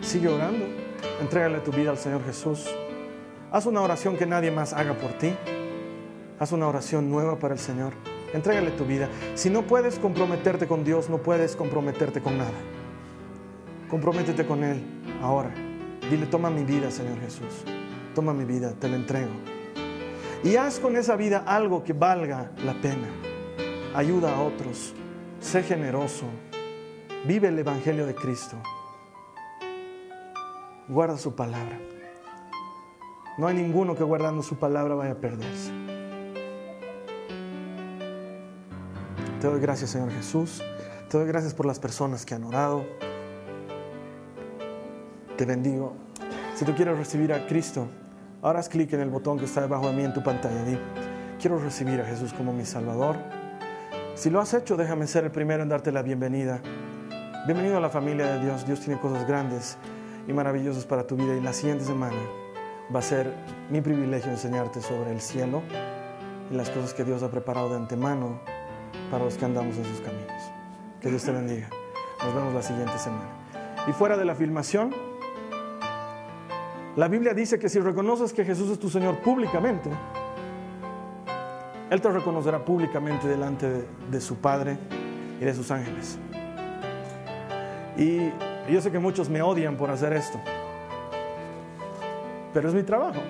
[0.00, 0.64] Sigue orando.
[1.20, 2.66] Entrégale tu vida al Señor Jesús.
[3.50, 5.34] Haz una oración que nadie más haga por ti.
[6.38, 7.94] Haz una oración nueva para el Señor.
[8.32, 9.08] Entrégale tu vida.
[9.34, 12.58] Si no puedes comprometerte con Dios, no puedes comprometerte con nada.
[13.88, 14.82] Comprométete con Él
[15.22, 15.54] ahora.
[16.10, 17.64] Dile, toma mi vida, Señor Jesús.
[18.14, 19.32] Toma mi vida, te la entrego.
[20.42, 23.08] Y haz con esa vida algo que valga la pena.
[23.94, 24.94] Ayuda a otros.
[25.40, 26.26] Sé generoso.
[27.26, 28.56] Vive el Evangelio de Cristo.
[30.88, 31.78] Guarda su palabra.
[33.38, 35.85] No hay ninguno que guardando su palabra vaya a perderse.
[39.40, 40.62] Te doy gracias, Señor Jesús.
[41.10, 42.86] Te doy gracias por las personas que han orado.
[45.36, 45.94] Te bendigo.
[46.54, 47.86] Si tú quieres recibir a Cristo,
[48.40, 50.64] ahora haz clic en el botón que está debajo de mí en tu pantalla.
[50.64, 50.78] Di,
[51.38, 53.16] quiero recibir a Jesús como mi Salvador.
[54.14, 56.62] Si lo has hecho, déjame ser el primero en darte la bienvenida.
[57.44, 58.66] Bienvenido a la familia de Dios.
[58.66, 59.76] Dios tiene cosas grandes
[60.26, 61.36] y maravillosas para tu vida.
[61.36, 62.16] Y la siguiente semana
[62.92, 63.34] va a ser
[63.70, 65.60] mi privilegio enseñarte sobre el cielo
[66.50, 68.55] y las cosas que Dios ha preparado de antemano
[69.10, 70.42] para los que andamos en sus caminos.
[71.00, 71.68] Que Dios te bendiga.
[72.24, 73.28] Nos vemos la siguiente semana.
[73.86, 74.94] Y fuera de la filmación,
[76.96, 79.90] la Biblia dice que si reconoces que Jesús es tu Señor públicamente,
[81.90, 84.78] Él te reconocerá públicamente delante de, su Padre
[85.38, 86.18] y de sus ángeles.
[87.98, 88.30] Y
[88.72, 90.40] yo sé que muchos me odian por hacer esto,
[92.52, 93.20] pero es mi trabajo.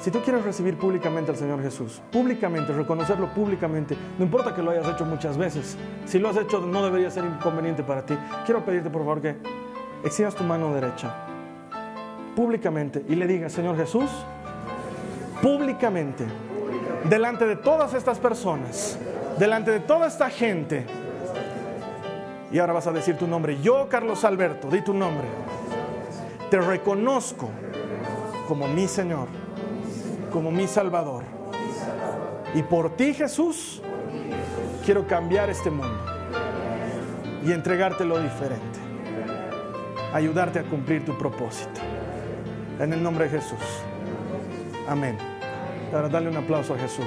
[0.00, 4.70] Si tú quieres recibir públicamente al Señor Jesús, públicamente, reconocerlo públicamente, no importa que lo
[4.70, 5.76] hayas hecho muchas veces,
[6.06, 8.16] si lo has hecho no debería ser inconveniente para ti.
[8.46, 9.36] Quiero pedirte por favor que
[10.02, 11.14] extiendas tu mano derecha
[12.34, 14.10] públicamente y le digas, Señor Jesús,
[15.42, 16.24] públicamente,
[17.04, 18.98] delante de todas estas personas,
[19.38, 20.86] delante de toda esta gente,
[22.50, 25.26] y ahora vas a decir tu nombre, yo Carlos Alberto, di tu nombre,
[26.48, 27.50] te reconozco
[28.48, 29.28] como mi Señor
[30.30, 31.24] como mi Salvador.
[32.54, 33.82] Y por ti, Jesús,
[34.84, 35.98] quiero cambiar este mundo
[37.44, 38.78] y entregarte lo diferente.
[40.12, 41.80] Ayudarte a cumplir tu propósito.
[42.78, 43.58] En el nombre de Jesús.
[44.88, 45.16] Amén.
[45.92, 47.06] Ahora dale un aplauso a Jesús.